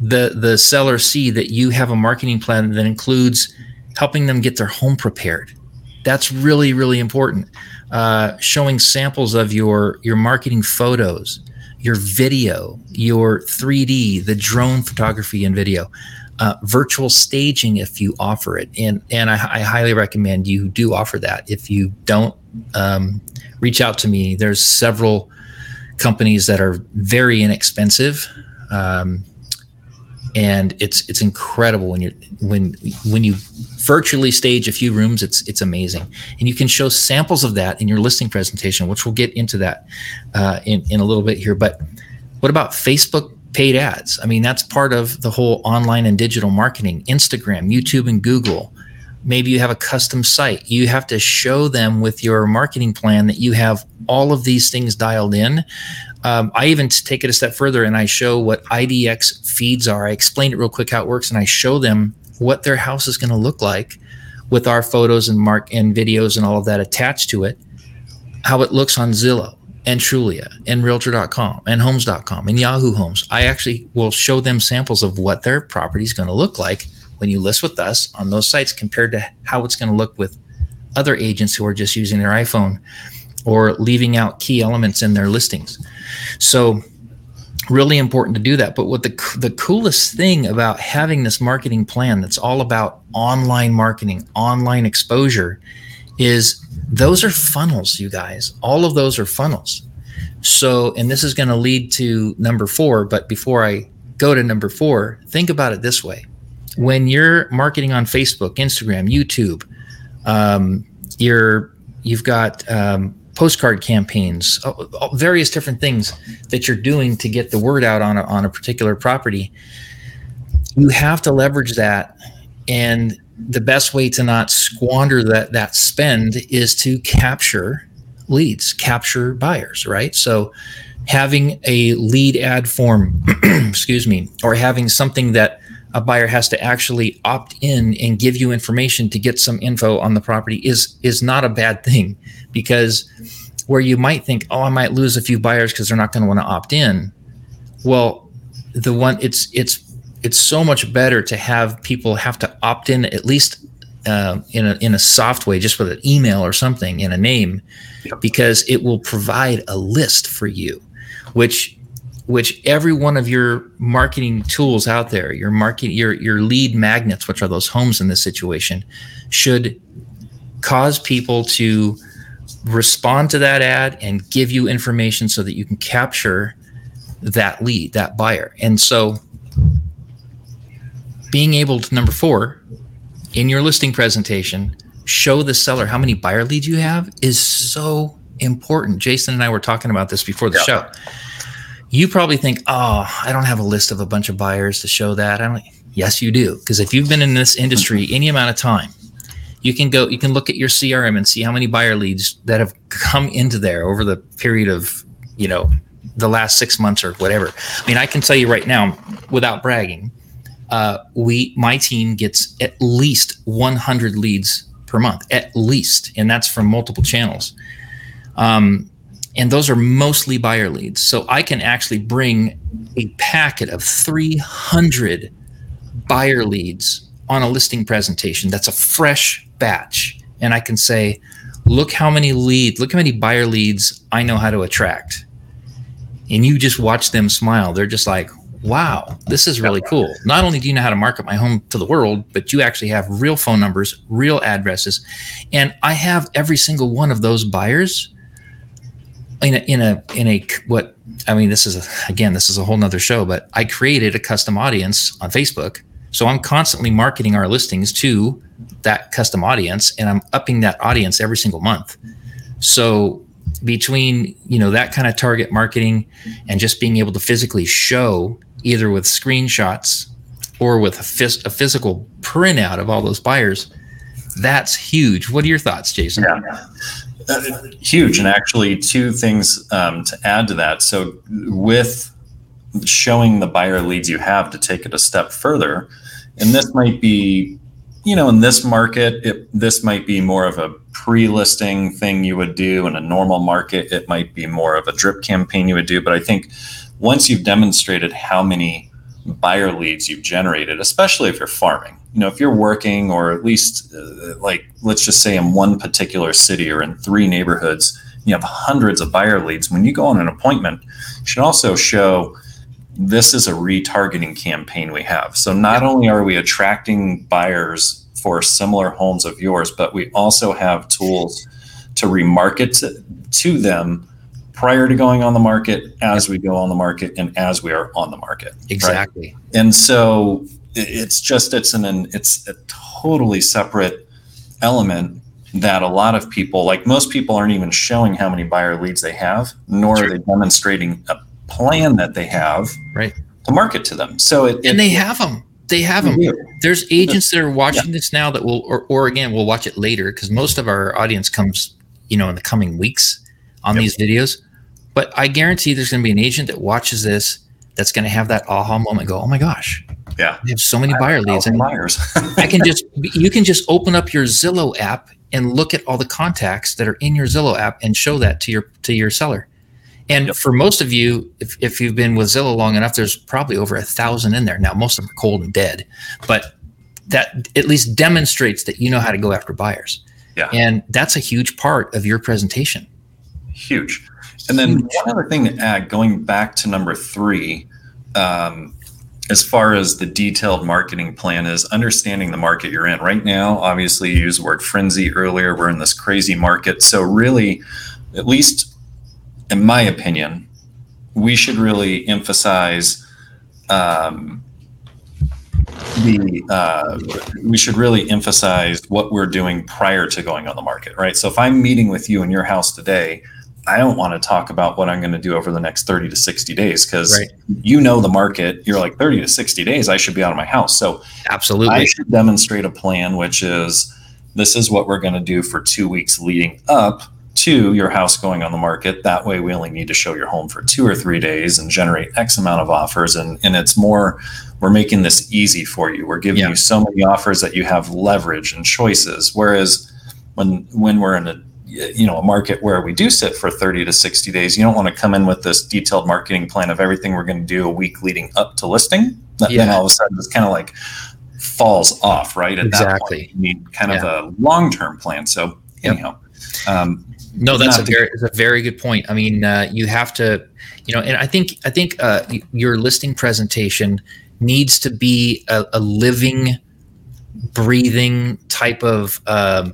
[0.01, 3.53] the the seller see that you have a marketing plan that includes
[3.97, 5.53] helping them get their home prepared.
[6.03, 7.49] That's really really important.
[7.91, 11.39] Uh, showing samples of your your marketing photos,
[11.79, 15.89] your video, your 3D, the drone photography and video,
[16.39, 20.93] uh, virtual staging if you offer it, and and I, I, highly recommend you do
[20.93, 21.49] offer that.
[21.49, 22.35] If you don't,
[22.75, 23.21] um,
[23.59, 24.35] reach out to me.
[24.35, 25.29] There's several
[25.97, 28.27] companies that are very inexpensive.
[28.71, 29.23] Um,
[30.35, 33.35] and it's it's incredible when you when when you
[33.77, 36.05] virtually stage a few rooms it's it's amazing.
[36.39, 39.57] And you can show samples of that in your listing presentation which we'll get into
[39.57, 39.85] that
[40.35, 41.55] uh, in, in a little bit here.
[41.55, 41.81] But
[42.39, 44.19] what about facebook paid ads?
[44.21, 47.03] I mean that's part of the whole online and digital marketing.
[47.03, 48.73] Instagram youtube and google
[49.23, 53.27] maybe you have a custom site you have to show them with your marketing plan
[53.27, 55.63] that you have all of these things dialed in
[56.23, 60.07] um, I even take it a step further and I show what IDX feeds are.
[60.07, 63.07] I explain it real quick how it works and I show them what their house
[63.07, 63.99] is going to look like
[64.49, 67.57] with our photos and mark and videos and all of that attached to it,
[68.43, 73.25] how it looks on Zillow and Trulia and Realtor.com and Homes.com and Yahoo Homes.
[73.31, 76.87] I actually will show them samples of what their property is going to look like
[77.19, 80.17] when you list with us on those sites compared to how it's going to look
[80.17, 80.37] with
[80.95, 82.79] other agents who are just using their iPhone
[83.45, 85.77] or leaving out key elements in their listings.
[86.39, 86.81] So
[87.69, 88.75] really important to do that.
[88.75, 93.73] But what the the coolest thing about having this marketing plan that's all about online
[93.73, 95.61] marketing, online exposure
[96.17, 98.53] is those are funnels, you guys.
[98.61, 99.83] All of those are funnels.
[100.41, 104.41] So, and this is going to lead to number 4, but before I go to
[104.43, 106.25] number 4, think about it this way.
[106.77, 109.67] When you're marketing on Facebook, Instagram, YouTube,
[110.25, 110.85] um,
[111.17, 116.13] you're you've got um, postcard campaigns, uh, uh, various different things
[116.49, 119.51] that you're doing to get the word out on a, on a particular property.
[120.75, 122.17] You have to leverage that,
[122.67, 127.87] and the best way to not squander that that spend is to capture
[128.27, 130.13] leads, capture buyers, right?
[130.15, 130.53] So
[131.07, 135.58] having a lead ad form, excuse me, or having something that
[135.93, 139.97] a buyer has to actually opt in and give you information to get some info
[139.99, 142.17] on the property is is not a bad thing
[142.51, 143.09] because
[143.67, 146.23] where you might think, oh, I might lose a few buyers because they're not going
[146.23, 147.11] to want to opt in.
[147.85, 148.29] Well,
[148.73, 149.83] the one it's it's
[150.23, 153.65] it's so much better to have people have to opt in at least
[154.05, 157.17] uh, in a in a soft way, just with an email or something in a
[157.17, 157.61] name,
[158.03, 158.21] yep.
[158.21, 160.81] because it will provide a list for you,
[161.33, 161.78] which
[162.29, 167.27] which every one of your marketing tools out there, your market, your your lead magnets,
[167.27, 168.85] which are those homes in this situation,
[169.31, 169.81] should
[170.61, 171.97] cause people to
[172.65, 176.55] respond to that ad and give you information so that you can capture
[177.23, 178.53] that lead, that buyer.
[178.61, 179.15] And so
[181.31, 182.61] being able to number 4
[183.33, 188.19] in your listing presentation show the seller how many buyer leads you have is so
[188.37, 188.99] important.
[188.99, 190.81] Jason and I were talking about this before the yeah.
[190.83, 190.91] show
[191.89, 194.87] you probably think, oh, I don't have a list of a bunch of buyers to
[194.87, 195.41] show that.
[195.41, 195.63] I don't.
[195.93, 198.91] Yes, you do, because if you've been in this industry any amount of time,
[199.61, 202.35] you can go, you can look at your CRM and see how many buyer leads
[202.45, 205.03] that have come into there over the period of,
[205.35, 205.69] you know,
[206.15, 207.51] the last six months or whatever.
[207.79, 208.97] I mean, I can tell you right now,
[209.29, 210.11] without bragging,
[210.69, 216.47] uh, we, my team gets at least 100 leads per month, at least, and that's
[216.47, 217.53] from multiple channels.
[218.37, 218.89] Um,
[219.39, 221.01] and those are mostly buyer leads.
[221.01, 222.59] So I can actually bring
[222.97, 225.33] a packet of 300
[226.09, 228.49] buyer leads on a listing presentation.
[228.49, 230.19] That's a fresh batch.
[230.41, 231.21] And I can say,
[231.65, 235.25] look how many leads, look how many buyer leads I know how to attract.
[236.29, 237.71] And you just watch them smile.
[237.71, 238.29] They're just like,
[238.61, 240.13] wow, this is really cool.
[240.25, 242.61] Not only do you know how to market my home to the world, but you
[242.61, 245.05] actually have real phone numbers, real addresses.
[245.53, 248.13] And I have every single one of those buyers
[249.41, 250.95] in a in a in a what
[251.27, 254.15] I mean this is a, again this is a whole nother show but I created
[254.15, 255.81] a custom audience on Facebook.
[256.11, 258.41] So I'm constantly marketing our listings to
[258.81, 261.97] that custom audience and I'm upping that audience every single month.
[262.59, 263.25] So
[263.63, 266.05] between you know that kind of target marketing
[266.47, 270.07] and just being able to physically show either with screenshots
[270.59, 273.71] or with a, phys- a physical printout of all those buyers
[274.41, 275.29] that's huge.
[275.29, 276.23] What are your thoughts jason?
[276.23, 276.65] Yeah
[277.81, 278.19] huge.
[278.19, 280.81] And actually, two things um, to add to that.
[280.81, 282.11] So, with
[282.85, 285.89] showing the buyer leads you have to take it a step further,
[286.37, 287.59] and this might be,
[288.05, 292.37] you know, in this market, it, this might be more of a pre-listing thing you
[292.37, 292.87] would do.
[292.87, 296.01] In a normal market, it might be more of a drip campaign you would do.
[296.01, 296.51] But I think
[296.99, 298.91] once you've demonstrated how many
[299.25, 303.43] buyer leads you've generated, especially if you're farming, you know, if you're working or at
[303.43, 308.33] least uh, like let's just say in one particular city or in three neighborhoods, you
[308.33, 309.69] have hundreds of buyer leads.
[309.69, 312.35] When you go on an appointment, you should also show
[312.95, 315.37] this is a retargeting campaign we have.
[315.37, 320.51] So not only are we attracting buyers for similar homes of yours, but we also
[320.51, 321.47] have tools
[321.95, 324.05] to remarket to, to them
[324.51, 327.71] prior to going on the market, as we go on the market, and as we
[327.71, 328.53] are on the market.
[328.67, 329.33] Exactly.
[329.33, 329.55] Right?
[329.55, 334.07] And so it's just it's an it's a totally separate
[334.61, 335.21] element
[335.53, 339.01] that a lot of people like most people aren't even showing how many buyer leads
[339.01, 343.13] they have nor are they demonstrating a plan that they have right.
[343.45, 344.19] to market to them.
[344.19, 346.17] So it, and it, they have them they have them
[346.61, 347.93] there's agents that are watching yeah.
[347.93, 350.97] this now that will or, or again we'll watch it later because most of our
[350.97, 351.75] audience comes
[352.09, 353.23] you know in the coming weeks
[353.63, 353.81] on yep.
[353.81, 354.41] these videos.
[354.95, 357.39] But i guarantee there's going to be an agent that watches this
[357.75, 359.85] that's going to have that aha moment go oh my gosh
[360.19, 360.39] yeah.
[360.43, 361.47] We have so many buyer leads.
[361.47, 361.97] And buyers.
[362.37, 365.97] I can just you can just open up your Zillow app and look at all
[365.97, 369.09] the contacts that are in your Zillow app and show that to your to your
[369.09, 369.47] seller.
[370.09, 370.35] And yep.
[370.35, 373.75] for most of you, if, if you've been with Zillow long enough, there's probably over
[373.75, 374.57] a thousand in there.
[374.57, 375.85] Now, most of them are cold and dead,
[376.27, 376.55] but
[377.07, 380.03] that at least demonstrates that you know how to go after buyers.
[380.35, 380.49] Yeah.
[380.51, 382.87] And that's a huge part of your presentation.
[383.53, 384.07] Huge.
[384.47, 384.91] And then huge.
[385.03, 387.67] one other thing to add, going back to number three,
[388.15, 388.75] um,
[389.29, 392.99] as far as the detailed marketing plan is understanding the market you're in.
[392.99, 395.55] Right now obviously you used the word frenzy earlier.
[395.55, 396.81] We're in this crazy market.
[396.81, 397.61] So really
[398.15, 398.73] at least
[399.51, 400.47] in my opinion
[401.13, 403.05] we should really emphasize
[403.69, 404.43] um,
[406.03, 406.99] the uh,
[407.43, 411.15] we should really emphasize what we're doing prior to going on the market right?
[411.15, 413.23] So if i'm meeting with you in your house today
[413.69, 416.09] I don't want to talk about what I'm going to do over the next 30
[416.09, 417.29] to 60 days because right.
[417.61, 418.65] you know the market.
[418.65, 420.77] You're like 30 to 60 days, I should be out of my house.
[420.79, 423.95] So absolutely, I should demonstrate a plan, which is
[424.33, 427.03] this is what we're going to do for two weeks leading up
[427.35, 429.03] to your house going on the market.
[429.03, 431.69] That way, we only need to show your home for two or three days and
[431.69, 433.15] generate X amount of offers.
[433.15, 434.19] And and it's more,
[434.61, 436.07] we're making this easy for you.
[436.07, 436.49] We're giving yeah.
[436.49, 439.35] you so many offers that you have leverage and choices.
[439.35, 439.91] Whereas
[440.33, 443.85] when when we're in a you know a market where we do sit for 30
[443.85, 444.57] to 60 days.
[444.57, 447.39] You don't want to come in with this detailed marketing plan of everything we're going
[447.39, 449.21] to do a week leading up to listing.
[449.39, 449.65] Yeah.
[449.65, 450.75] then all of a sudden it's kind of like
[451.39, 452.59] falls off right?
[452.59, 454.05] At exactly that point you need kind yeah.
[454.05, 455.25] of a long-term plan.
[455.25, 455.93] So yep.
[455.93, 456.17] anyhow
[456.67, 457.05] um,
[457.35, 459.05] no that's a very a very good point.
[459.09, 460.45] I mean uh, you have to
[460.89, 464.01] you know and i think i think uh, your listing presentation
[464.39, 466.57] needs to be a, a living
[467.53, 469.73] breathing type of um,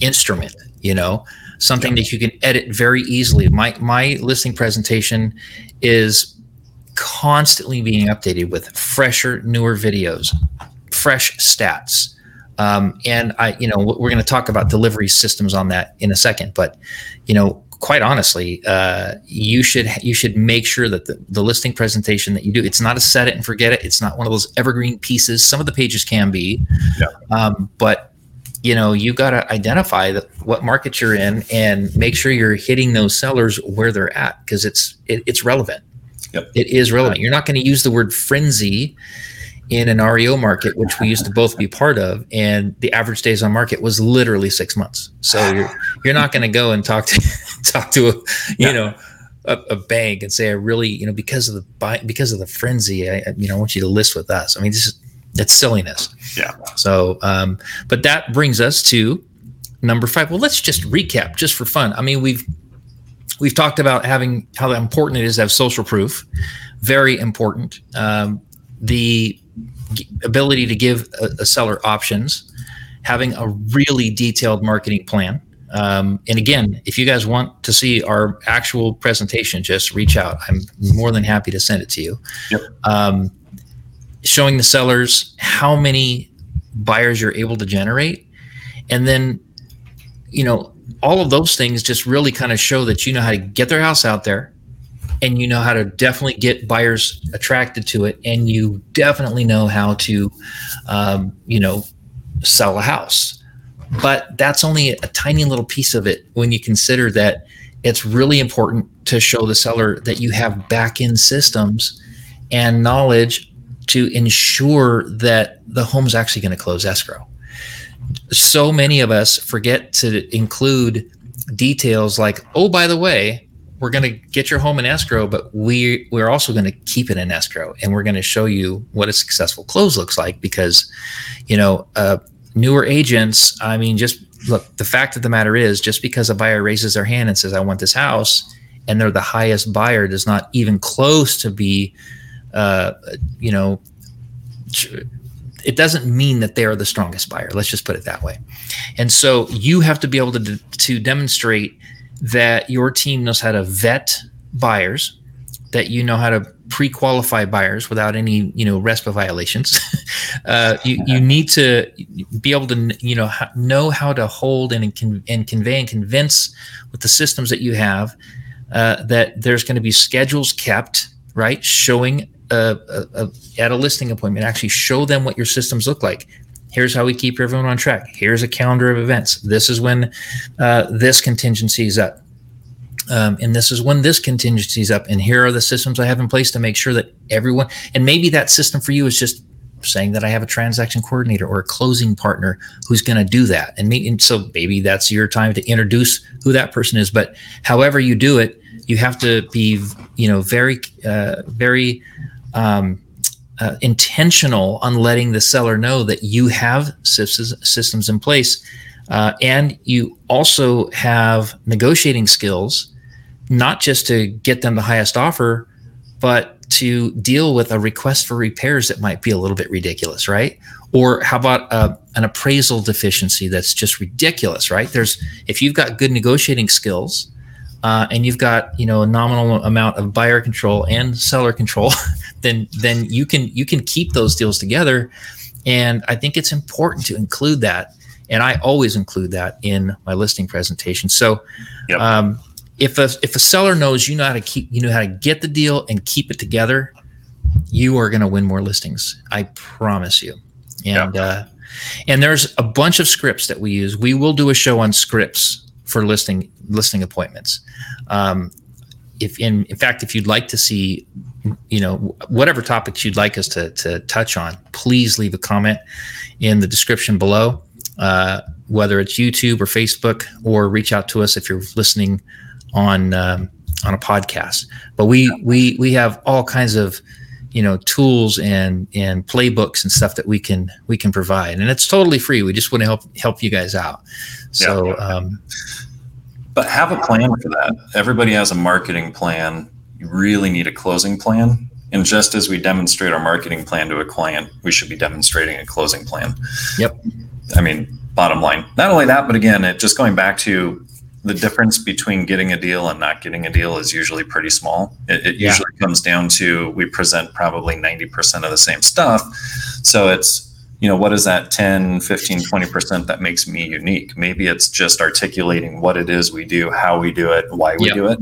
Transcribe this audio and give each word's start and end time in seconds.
instrument 0.00 0.54
you 0.80 0.94
know 0.94 1.24
something 1.58 1.96
yeah. 1.96 2.02
that 2.02 2.12
you 2.12 2.18
can 2.18 2.30
edit 2.42 2.74
very 2.74 3.02
easily. 3.02 3.48
My 3.48 3.76
my 3.80 4.18
listing 4.20 4.54
presentation 4.54 5.34
is 5.82 6.34
constantly 6.94 7.82
being 7.82 8.08
updated 8.08 8.50
with 8.50 8.68
fresher 8.76 9.42
newer 9.42 9.76
videos 9.76 10.34
fresh 10.96 11.36
stats. 11.36 12.14
Um, 12.58 12.98
and 13.04 13.34
i 13.38 13.54
you 13.60 13.68
know 13.68 13.76
we're 13.76 14.08
going 14.08 14.16
to 14.16 14.24
talk 14.24 14.48
about 14.48 14.70
delivery 14.70 15.08
systems 15.08 15.52
on 15.52 15.68
that 15.68 15.94
in 15.98 16.10
a 16.10 16.16
second 16.16 16.54
but 16.54 16.78
you 17.26 17.34
know 17.34 17.62
quite 17.80 18.00
honestly 18.00 18.62
uh, 18.66 19.16
you 19.26 19.62
should 19.62 19.90
you 20.02 20.14
should 20.14 20.38
make 20.38 20.66
sure 20.66 20.88
that 20.88 21.04
the, 21.04 21.22
the 21.28 21.42
listing 21.42 21.74
presentation 21.74 22.32
that 22.32 22.44
you 22.44 22.52
do 22.52 22.64
it's 22.64 22.80
not 22.80 22.96
a 22.96 23.00
set 23.00 23.28
it 23.28 23.34
and 23.34 23.44
forget 23.44 23.74
it. 23.74 23.84
It's 23.84 24.00
not 24.00 24.16
one 24.16 24.26
of 24.26 24.32
those 24.32 24.50
evergreen 24.56 24.98
pieces. 24.98 25.44
Some 25.44 25.60
of 25.60 25.66
the 25.66 25.72
pages 25.72 26.02
can 26.02 26.30
be. 26.30 26.66
Yeah. 26.98 27.06
um, 27.30 27.68
but 27.76 28.14
you 28.66 28.74
know 28.74 28.92
you 28.92 29.14
got 29.14 29.30
to 29.30 29.52
identify 29.52 30.10
that 30.10 30.28
what 30.44 30.64
market 30.64 31.00
you're 31.00 31.14
in 31.14 31.44
and 31.52 31.94
make 31.96 32.16
sure 32.16 32.32
you're 32.32 32.56
hitting 32.56 32.92
those 32.94 33.16
sellers 33.16 33.58
where 33.58 33.92
they're 33.92 34.14
at 34.16 34.44
because 34.44 34.64
it's 34.64 34.96
it, 35.06 35.22
it's 35.24 35.44
relevant 35.44 35.84
yep. 36.34 36.50
it 36.56 36.66
is 36.66 36.90
relevant 36.90 37.20
you're 37.20 37.30
not 37.30 37.46
going 37.46 37.54
to 37.54 37.64
use 37.64 37.84
the 37.84 37.90
word 37.90 38.12
frenzy 38.12 38.96
in 39.70 39.88
an 39.88 39.98
reo 39.98 40.36
market 40.36 40.76
which 40.76 40.98
we 41.00 41.06
used 41.08 41.24
to 41.24 41.30
both 41.30 41.56
be 41.56 41.68
part 41.68 41.96
of 41.96 42.26
and 42.32 42.74
the 42.80 42.92
average 42.92 43.22
days 43.22 43.40
on 43.42 43.52
market 43.52 43.80
was 43.80 44.00
literally 44.00 44.50
six 44.50 44.76
months 44.76 45.10
so 45.20 45.52
you're 45.52 45.70
you're 46.04 46.14
not 46.14 46.32
going 46.32 46.42
to 46.42 46.48
go 46.48 46.72
and 46.72 46.84
talk 46.84 47.06
to 47.06 47.20
talk 47.62 47.92
to 47.92 48.08
a 48.08 48.12
you 48.12 48.56
yeah. 48.58 48.72
know 48.72 48.94
a, 49.44 49.58
a, 49.70 49.76
bank 49.76 50.24
and 50.24 50.32
say 50.32 50.48
i 50.48 50.52
really 50.52 50.88
you 50.88 51.06
know 51.06 51.12
because 51.12 51.48
of 51.48 51.54
the 51.54 51.62
buy 51.78 52.00
because 52.04 52.32
of 52.32 52.40
the 52.40 52.46
frenzy 52.48 53.08
i 53.08 53.22
you 53.36 53.46
know 53.46 53.54
i 53.54 53.58
want 53.58 53.76
you 53.76 53.80
to 53.80 53.86
list 53.86 54.16
with 54.16 54.28
us 54.28 54.56
i 54.56 54.60
mean 54.60 54.72
this 54.72 54.86
is 54.86 55.00
that's 55.36 55.52
silliness. 55.52 56.14
Yeah. 56.36 56.52
So, 56.76 57.18
um, 57.22 57.58
but 57.88 58.02
that 58.02 58.32
brings 58.32 58.60
us 58.60 58.82
to 58.84 59.24
number 59.82 60.06
five. 60.06 60.30
Well, 60.30 60.40
let's 60.40 60.60
just 60.60 60.82
recap 60.82 61.36
just 61.36 61.54
for 61.54 61.64
fun. 61.64 61.92
I 61.94 62.02
mean, 62.02 62.22
we've 62.22 62.44
we've 63.40 63.54
talked 63.54 63.78
about 63.78 64.04
having 64.04 64.46
how 64.56 64.72
important 64.72 65.18
it 65.18 65.24
is 65.24 65.36
to 65.36 65.42
have 65.42 65.52
social 65.52 65.84
proof. 65.84 66.24
Very 66.80 67.18
important. 67.18 67.80
Um, 67.94 68.40
the 68.80 69.38
ability 70.24 70.66
to 70.66 70.74
give 70.74 71.08
a, 71.20 71.28
a, 71.40 71.46
seller 71.46 71.80
options, 71.86 72.52
having 73.02 73.34
a 73.34 73.48
really 73.48 74.10
detailed 74.10 74.62
marketing 74.62 75.06
plan. 75.06 75.40
Um, 75.72 76.20
and 76.28 76.38
again, 76.38 76.80
if 76.84 76.98
you 76.98 77.06
guys 77.06 77.26
want 77.26 77.62
to 77.64 77.72
see 77.72 78.02
our 78.02 78.38
actual 78.46 78.94
presentation, 78.94 79.62
just 79.62 79.94
reach 79.94 80.16
out. 80.16 80.38
I'm 80.48 80.60
more 80.94 81.10
than 81.10 81.24
happy 81.24 81.50
to 81.50 81.60
send 81.60 81.82
it 81.82 81.88
to 81.90 82.02
you. 82.02 82.18
Yep. 82.50 82.60
Um, 82.84 83.30
showing 84.26 84.56
the 84.56 84.62
sellers 84.62 85.34
how 85.38 85.76
many 85.76 86.30
buyers 86.74 87.20
you're 87.20 87.34
able 87.34 87.56
to 87.56 87.66
generate. 87.66 88.26
And 88.90 89.06
then 89.06 89.40
you 90.30 90.44
know 90.44 90.72
all 91.02 91.20
of 91.20 91.30
those 91.30 91.56
things 91.56 91.82
just 91.82 92.06
really 92.06 92.32
kind 92.32 92.52
of 92.52 92.60
show 92.60 92.84
that 92.84 93.06
you 93.06 93.12
know 93.12 93.20
how 93.20 93.30
to 93.30 93.38
get 93.38 93.68
their 93.68 93.80
house 93.80 94.04
out 94.04 94.24
there 94.24 94.52
and 95.22 95.38
you 95.38 95.46
know 95.46 95.60
how 95.60 95.72
to 95.72 95.84
definitely 95.84 96.34
get 96.34 96.68
buyers 96.68 97.20
attracted 97.32 97.86
to 97.88 98.04
it. 98.04 98.20
And 98.24 98.48
you 98.48 98.82
definitely 98.92 99.44
know 99.44 99.66
how 99.66 99.94
to 99.94 100.30
um, 100.88 101.36
you 101.46 101.60
know 101.60 101.84
sell 102.42 102.78
a 102.78 102.82
house. 102.82 103.42
But 104.02 104.36
that's 104.36 104.64
only 104.64 104.90
a 104.90 105.08
tiny 105.08 105.44
little 105.44 105.64
piece 105.64 105.94
of 105.94 106.06
it 106.06 106.26
when 106.34 106.50
you 106.50 106.58
consider 106.58 107.10
that 107.12 107.46
it's 107.82 108.04
really 108.04 108.40
important 108.40 108.88
to 109.06 109.20
show 109.20 109.46
the 109.46 109.54
seller 109.54 110.00
that 110.00 110.20
you 110.20 110.32
have 110.32 110.68
back 110.68 111.00
end 111.00 111.20
systems 111.20 112.02
and 112.50 112.82
knowledge 112.82 113.52
to 113.88 114.06
ensure 114.08 115.08
that 115.10 115.62
the 115.66 115.84
home's 115.84 116.14
actually 116.14 116.42
going 116.42 116.56
to 116.56 116.62
close 116.62 116.84
escrow. 116.84 117.26
So 118.30 118.72
many 118.72 119.00
of 119.00 119.10
us 119.10 119.38
forget 119.38 119.92
to 119.94 120.34
include 120.34 121.10
details 121.54 122.18
like, 122.18 122.44
oh, 122.54 122.68
by 122.68 122.86
the 122.86 122.96
way, 122.96 123.46
we're 123.78 123.90
going 123.90 124.02
to 124.02 124.10
get 124.10 124.50
your 124.50 124.58
home 124.58 124.78
in 124.78 124.86
escrow, 124.86 125.26
but 125.26 125.54
we 125.54 126.08
we're 126.10 126.28
also 126.28 126.52
going 126.52 126.64
to 126.64 126.72
keep 126.72 127.10
it 127.10 127.18
in 127.18 127.30
escrow, 127.30 127.74
and 127.82 127.92
we're 127.92 128.02
going 128.02 128.14
to 128.14 128.22
show 128.22 128.46
you 128.46 128.86
what 128.92 129.08
a 129.08 129.12
successful 129.12 129.64
close 129.64 129.96
looks 129.96 130.16
like. 130.16 130.40
Because, 130.40 130.90
you 131.46 131.56
know, 131.56 131.86
uh, 131.96 132.18
newer 132.54 132.84
agents, 132.84 133.56
I 133.60 133.76
mean, 133.76 133.98
just 133.98 134.20
look. 134.48 134.76
The 134.76 134.84
fact 134.84 135.16
of 135.16 135.22
the 135.22 135.28
matter 135.28 135.56
is, 135.56 135.80
just 135.80 136.00
because 136.00 136.30
a 136.30 136.34
buyer 136.34 136.62
raises 136.62 136.94
their 136.94 137.04
hand 137.04 137.28
and 137.28 137.36
says, 137.36 137.52
"I 137.52 137.60
want 137.60 137.80
this 137.80 137.92
house," 137.92 138.50
and 138.88 139.00
they're 139.00 139.10
the 139.10 139.20
highest 139.20 139.72
buyer, 139.72 140.08
does 140.08 140.26
not 140.26 140.48
even 140.52 140.78
close 140.78 141.36
to 141.42 141.50
be, 141.50 141.94
uh, 142.56 142.94
you 143.38 143.52
know, 143.52 143.80
it 145.64 145.76
doesn't 145.76 146.06
mean 146.06 146.40
that 146.40 146.54
they 146.54 146.64
are 146.64 146.74
the 146.74 146.86
strongest 146.86 147.28
buyer. 147.28 147.50
Let's 147.52 147.68
just 147.68 147.84
put 147.84 147.96
it 147.96 148.04
that 148.04 148.22
way. 148.22 148.38
And 148.96 149.12
so 149.12 149.48
you 149.50 149.80
have 149.82 150.00
to 150.00 150.08
be 150.08 150.18
able 150.18 150.32
to 150.32 150.56
to 150.56 150.98
demonstrate 150.98 151.78
that 152.22 152.70
your 152.70 152.90
team 152.90 153.24
knows 153.24 153.40
how 153.40 153.52
to 153.52 153.62
vet 153.62 154.18
buyers, 154.54 155.18
that 155.72 155.90
you 155.90 156.02
know 156.02 156.16
how 156.16 156.30
to 156.30 156.40
pre-qualify 156.70 157.44
buyers 157.44 157.90
without 157.90 158.16
any 158.16 158.52
you 158.54 158.64
know 158.64 158.80
RESPA 158.80 159.12
violations. 159.12 159.78
uh, 160.46 160.78
you 160.82 161.02
you 161.06 161.20
need 161.20 161.50
to 161.50 161.92
be 162.40 162.52
able 162.52 162.66
to 162.68 162.96
you 163.00 163.14
know 163.14 163.30
know 163.54 163.90
how 163.90 164.14
to 164.14 164.26
hold 164.26 164.72
and 164.72 164.82
and 165.28 165.46
convey 165.46 165.78
and 165.78 165.88
convince 165.88 166.54
with 166.90 167.02
the 167.02 167.08
systems 167.08 167.50
that 167.50 167.60
you 167.60 167.74
have 167.74 168.16
uh, 168.72 169.02
that 169.02 169.42
there's 169.42 169.62
going 169.62 169.74
to 169.74 169.82
be 169.82 169.92
schedules 169.92 170.52
kept 170.52 171.08
right 171.34 171.62
showing 171.62 172.32
uh, 172.50 173.26
at 173.58 173.72
a 173.72 173.76
listing 173.76 174.10
appointment 174.10 174.44
actually 174.44 174.68
show 174.68 175.04
them 175.04 175.24
what 175.24 175.36
your 175.36 175.46
systems 175.46 175.86
look 175.86 176.02
like 176.02 176.26
here's 176.76 176.94
how 176.94 177.06
we 177.06 177.14
keep 177.14 177.40
everyone 177.40 177.64
on 177.64 177.78
track. 177.78 178.06
Here's 178.12 178.42
a 178.42 178.48
calendar 178.48 178.90
of 178.90 178.98
events. 178.98 179.40
This 179.40 179.70
is 179.70 179.80
when 179.80 180.12
uh, 180.58 180.82
this 180.90 181.22
contingency 181.22 181.86
is 181.86 181.98
up. 181.98 182.20
Um, 183.10 183.38
and 183.40 183.56
this 183.56 183.72
is 183.72 183.80
when 183.80 184.02
this 184.02 184.20
contingency 184.20 184.82
is 184.82 184.90
up. 184.90 185.06
And 185.08 185.18
here 185.18 185.46
are 185.46 185.52
the 185.52 185.62
systems 185.62 185.98
I 185.98 186.04
have 186.04 186.20
in 186.20 186.28
place 186.28 186.50
to 186.50 186.58
make 186.58 186.76
sure 186.76 186.92
that 186.92 187.14
everyone, 187.30 187.68
and 187.94 188.04
maybe 188.04 188.28
that 188.28 188.50
system 188.50 188.82
for 188.82 188.92
you 188.92 189.06
is 189.06 189.18
just 189.18 189.42
saying 189.80 190.12
that 190.12 190.22
I 190.22 190.28
have 190.28 190.42
a 190.42 190.46
transaction 190.46 191.00
coordinator 191.00 191.46
or 191.46 191.60
a 191.60 191.64
closing 191.64 192.14
partner 192.14 192.58
who's 192.86 193.00
going 193.00 193.16
to 193.16 193.24
do 193.24 193.46
that. 193.46 193.72
And, 193.78 193.88
me, 193.88 194.06
and 194.06 194.20
so 194.20 194.50
maybe 194.52 194.80
that's 194.80 195.10
your 195.10 195.28
time 195.28 195.54
to 195.54 195.66
introduce 195.66 196.22
who 196.44 196.52
that 196.52 196.72
person 196.72 196.98
is. 196.98 197.10
But 197.10 197.36
however 197.62 197.98
you 197.98 198.16
do 198.16 198.38
it, 198.38 198.60
you 198.86 198.98
have 198.98 199.18
to 199.20 199.48
be, 199.50 199.82
you 200.16 200.28
know, 200.28 200.42
very, 200.42 200.80
uh, 201.06 201.42
very, 201.46 202.02
um, 202.56 203.00
uh, 203.60 203.76
intentional 203.80 204.78
on 204.82 204.96
letting 204.96 205.32
the 205.32 205.40
seller 205.40 205.78
know 205.78 206.02
that 206.02 206.22
you 206.22 206.48
have 206.48 206.92
systems 207.04 208.08
in 208.08 208.18
place 208.18 208.64
uh, 209.08 209.32
and 209.40 209.78
you 209.84 210.18
also 210.28 210.90
have 210.90 211.54
negotiating 211.66 212.26
skills 212.26 212.92
not 213.48 213.80
just 213.80 214.06
to 214.06 214.26
get 214.26 214.62
them 214.62 214.74
the 214.74 214.82
highest 214.82 215.16
offer 215.16 215.68
but 216.18 216.56
to 216.68 217.12
deal 217.12 217.54
with 217.54 217.70
a 217.70 217.78
request 217.78 218.26
for 218.26 218.36
repairs 218.36 218.88
that 218.88 219.00
might 219.00 219.22
be 219.22 219.30
a 219.30 219.38
little 219.38 219.56
bit 219.56 219.70
ridiculous 219.70 220.28
right? 220.28 220.58
Or 220.92 221.22
how 221.22 221.36
about 221.36 221.72
uh, 221.72 221.96
an 222.14 222.24
appraisal 222.24 222.80
deficiency 222.80 223.48
that's 223.48 223.72
just 223.74 224.00
ridiculous 224.00 224.70
right? 224.70 224.88
There's 224.88 225.22
if 225.46 225.62
you've 225.62 225.74
got 225.74 225.98
good 225.98 226.10
negotiating 226.10 226.68
skills 226.68 227.30
uh, 227.86 228.08
and 228.10 228.26
you've 228.26 228.38
got 228.38 228.78
you 228.80 228.84
know 228.84 229.02
a 229.02 229.06
nominal 229.06 229.62
amount 229.62 229.96
of 229.96 230.12
buyer 230.12 230.40
control 230.40 230.84
and 230.86 231.16
seller 231.16 231.52
control 231.52 231.92
then 232.40 232.66
then 232.80 233.04
you 233.04 233.24
can 233.24 233.46
you 233.54 233.64
can 233.64 233.80
keep 233.84 234.12
those 234.12 234.34
deals 234.34 234.58
together. 234.58 235.08
And 235.66 236.04
I 236.08 236.16
think 236.16 236.36
it's 236.36 236.50
important 236.50 237.06
to 237.06 237.14
include 237.14 237.60
that. 237.60 237.92
And 238.28 238.42
I 238.42 238.56
always 238.56 238.96
include 238.96 239.30
that 239.32 239.58
in 239.62 239.96
my 240.04 240.14
listing 240.14 240.48
presentation. 240.48 241.08
So 241.08 241.40
yep. 241.88 242.00
um, 242.00 242.40
if 242.78 242.98
a 242.98 243.08
if 243.22 243.36
a 243.36 243.38
seller 243.38 243.76
knows 243.76 244.08
you 244.08 244.16
know 244.16 244.24
how 244.24 244.32
to 244.32 244.40
keep 244.40 244.66
you 244.72 244.80
know 244.80 244.90
how 244.90 245.00
to 245.00 245.06
get 245.06 245.40
the 245.40 245.48
deal 245.48 245.86
and 245.88 246.04
keep 246.04 246.28
it 246.32 246.40
together, 246.40 246.92
you 247.70 247.96
are 247.98 248.10
going 248.10 248.20
to 248.20 248.26
win 248.26 248.42
more 248.42 248.62
listings. 248.62 249.22
I 249.30 249.44
promise 249.54 250.24
you. 250.24 250.34
And 250.84 251.14
yep. 251.14 251.16
uh, 251.16 251.44
and 252.08 252.20
there's 252.20 252.52
a 252.58 252.64
bunch 252.64 252.98
of 252.98 253.06
scripts 253.06 253.46
that 253.46 253.60
we 253.60 253.70
use. 253.70 253.96
We 253.96 254.12
will 254.12 254.32
do 254.32 254.50
a 254.50 254.54
show 254.54 254.80
on 254.80 254.92
scripts 254.92 255.65
for 255.86 256.04
listing 256.04 256.50
listing 256.68 257.02
appointments. 257.02 257.60
Um, 258.08 258.50
if 259.18 259.40
in 259.40 259.64
in 259.64 259.76
fact, 259.76 260.02
if 260.02 260.14
you'd 260.14 260.26
like 260.26 260.48
to 260.48 260.56
see 260.56 261.06
you 261.68 261.80
know 261.80 261.96
whatever 262.28 262.62
topics 262.62 263.04
you'd 263.04 263.16
like 263.16 263.38
us 263.38 263.48
to, 263.48 263.70
to 263.70 264.00
touch 264.00 264.36
on 264.36 264.56
please 264.72 265.18
leave 265.18 265.34
a 265.34 265.38
comment 265.38 265.78
in 266.40 266.60
the 266.60 266.66
description 266.66 267.18
below 267.18 267.62
uh, 267.98 268.40
whether 268.68 268.98
it's 269.00 269.18
youtube 269.18 269.60
or 269.60 269.66
facebook 269.66 270.24
or 270.44 270.68
reach 270.68 270.92
out 270.92 271.08
to 271.08 271.22
us 271.22 271.36
if 271.36 271.48
you're 271.48 271.62
listening 271.76 272.20
on 272.74 273.14
um, 273.14 273.50
on 273.84 273.94
a 273.94 273.98
podcast 273.98 274.66
but 274.96 275.06
we 275.06 275.30
we 275.42 275.76
we 275.78 275.92
have 275.92 276.20
all 276.26 276.44
kinds 276.44 276.74
of 276.74 277.00
you 277.56 277.62
know 277.62 277.76
tools 277.78 278.38
and 278.38 278.86
and 278.94 279.26
playbooks 279.26 279.82
and 279.82 279.90
stuff 279.90 280.14
that 280.14 280.26
we 280.26 280.38
can 280.38 280.70
we 280.86 280.96
can 280.96 281.10
provide 281.10 281.58
and 281.58 281.70
it's 281.70 281.88
totally 281.88 282.18
free 282.18 282.42
we 282.42 282.52
just 282.52 282.70
want 282.70 282.82
to 282.82 282.86
help 282.86 283.02
help 283.16 283.42
you 283.42 283.50
guys 283.50 283.74
out 283.74 284.02
so 284.50 284.88
yeah. 284.88 284.94
um 284.94 285.40
but 286.52 286.68
have 286.68 286.92
a 286.92 286.96
plan 287.02 287.30
for 287.40 287.48
that 287.48 287.74
everybody 287.94 288.32
has 288.32 288.50
a 288.50 288.54
marketing 288.54 289.12
plan 289.12 289.68
you 289.98 290.08
really 290.08 290.50
need 290.50 290.66
a 290.66 290.72
closing 290.72 291.18
plan. 291.18 291.70
And 291.92 292.04
just 292.04 292.34
as 292.34 292.48
we 292.48 292.58
demonstrate 292.58 293.12
our 293.12 293.22
marketing 293.22 293.64
plan 293.64 293.88
to 293.88 294.00
a 294.00 294.04
client, 294.04 294.50
we 294.62 294.72
should 294.72 294.88
be 294.88 294.96
demonstrating 294.96 295.58
a 295.58 295.66
closing 295.66 296.04
plan. 296.04 296.34
Yep. 296.78 296.98
I 297.54 297.60
mean, 297.60 297.98
bottom 298.14 298.42
line. 298.42 298.66
Not 298.76 298.90
only 298.90 299.06
that, 299.06 299.26
but 299.26 299.36
again, 299.36 299.64
it 299.64 299.78
just 299.78 299.96
going 299.96 300.14
back 300.14 300.36
to 300.38 300.84
the 301.26 301.34
difference 301.34 301.76
between 301.76 302.24
getting 302.24 302.52
a 302.52 302.56
deal 302.56 302.88
and 302.88 303.00
not 303.00 303.20
getting 303.20 303.46
a 303.46 303.50
deal 303.50 303.78
is 303.78 303.92
usually 303.92 304.22
pretty 304.22 304.48
small. 304.48 304.96
It, 305.08 305.26
it 305.26 305.36
yeah. 305.36 305.48
usually 305.48 305.72
comes 305.80 306.00
down 306.00 306.28
to 306.40 306.70
we 306.70 306.86
present 306.86 307.34
probably 307.34 307.74
90% 307.74 308.44
of 308.44 308.50
the 308.50 308.56
same 308.56 308.80
stuff. 308.80 309.22
So 309.82 310.08
it's, 310.08 310.54
you 310.78 310.88
know, 310.88 310.96
what 310.96 311.12
is 311.12 311.24
that 311.24 311.50
10, 311.50 312.00
15, 312.00 312.40
20% 312.40 313.06
that 313.06 313.20
makes 313.20 313.48
me 313.48 313.68
unique? 313.68 314.16
Maybe 314.16 314.46
it's 314.46 314.68
just 314.68 315.00
articulating 315.00 315.80
what 315.80 315.96
it 315.96 316.08
is 316.08 316.32
we 316.32 316.44
do, 316.44 316.70
how 316.70 317.00
we 317.00 317.10
do 317.10 317.32
it, 317.32 317.46
why 317.50 317.76
we 317.76 317.86
yep. 317.86 317.94
do 317.94 318.06
it 318.06 318.18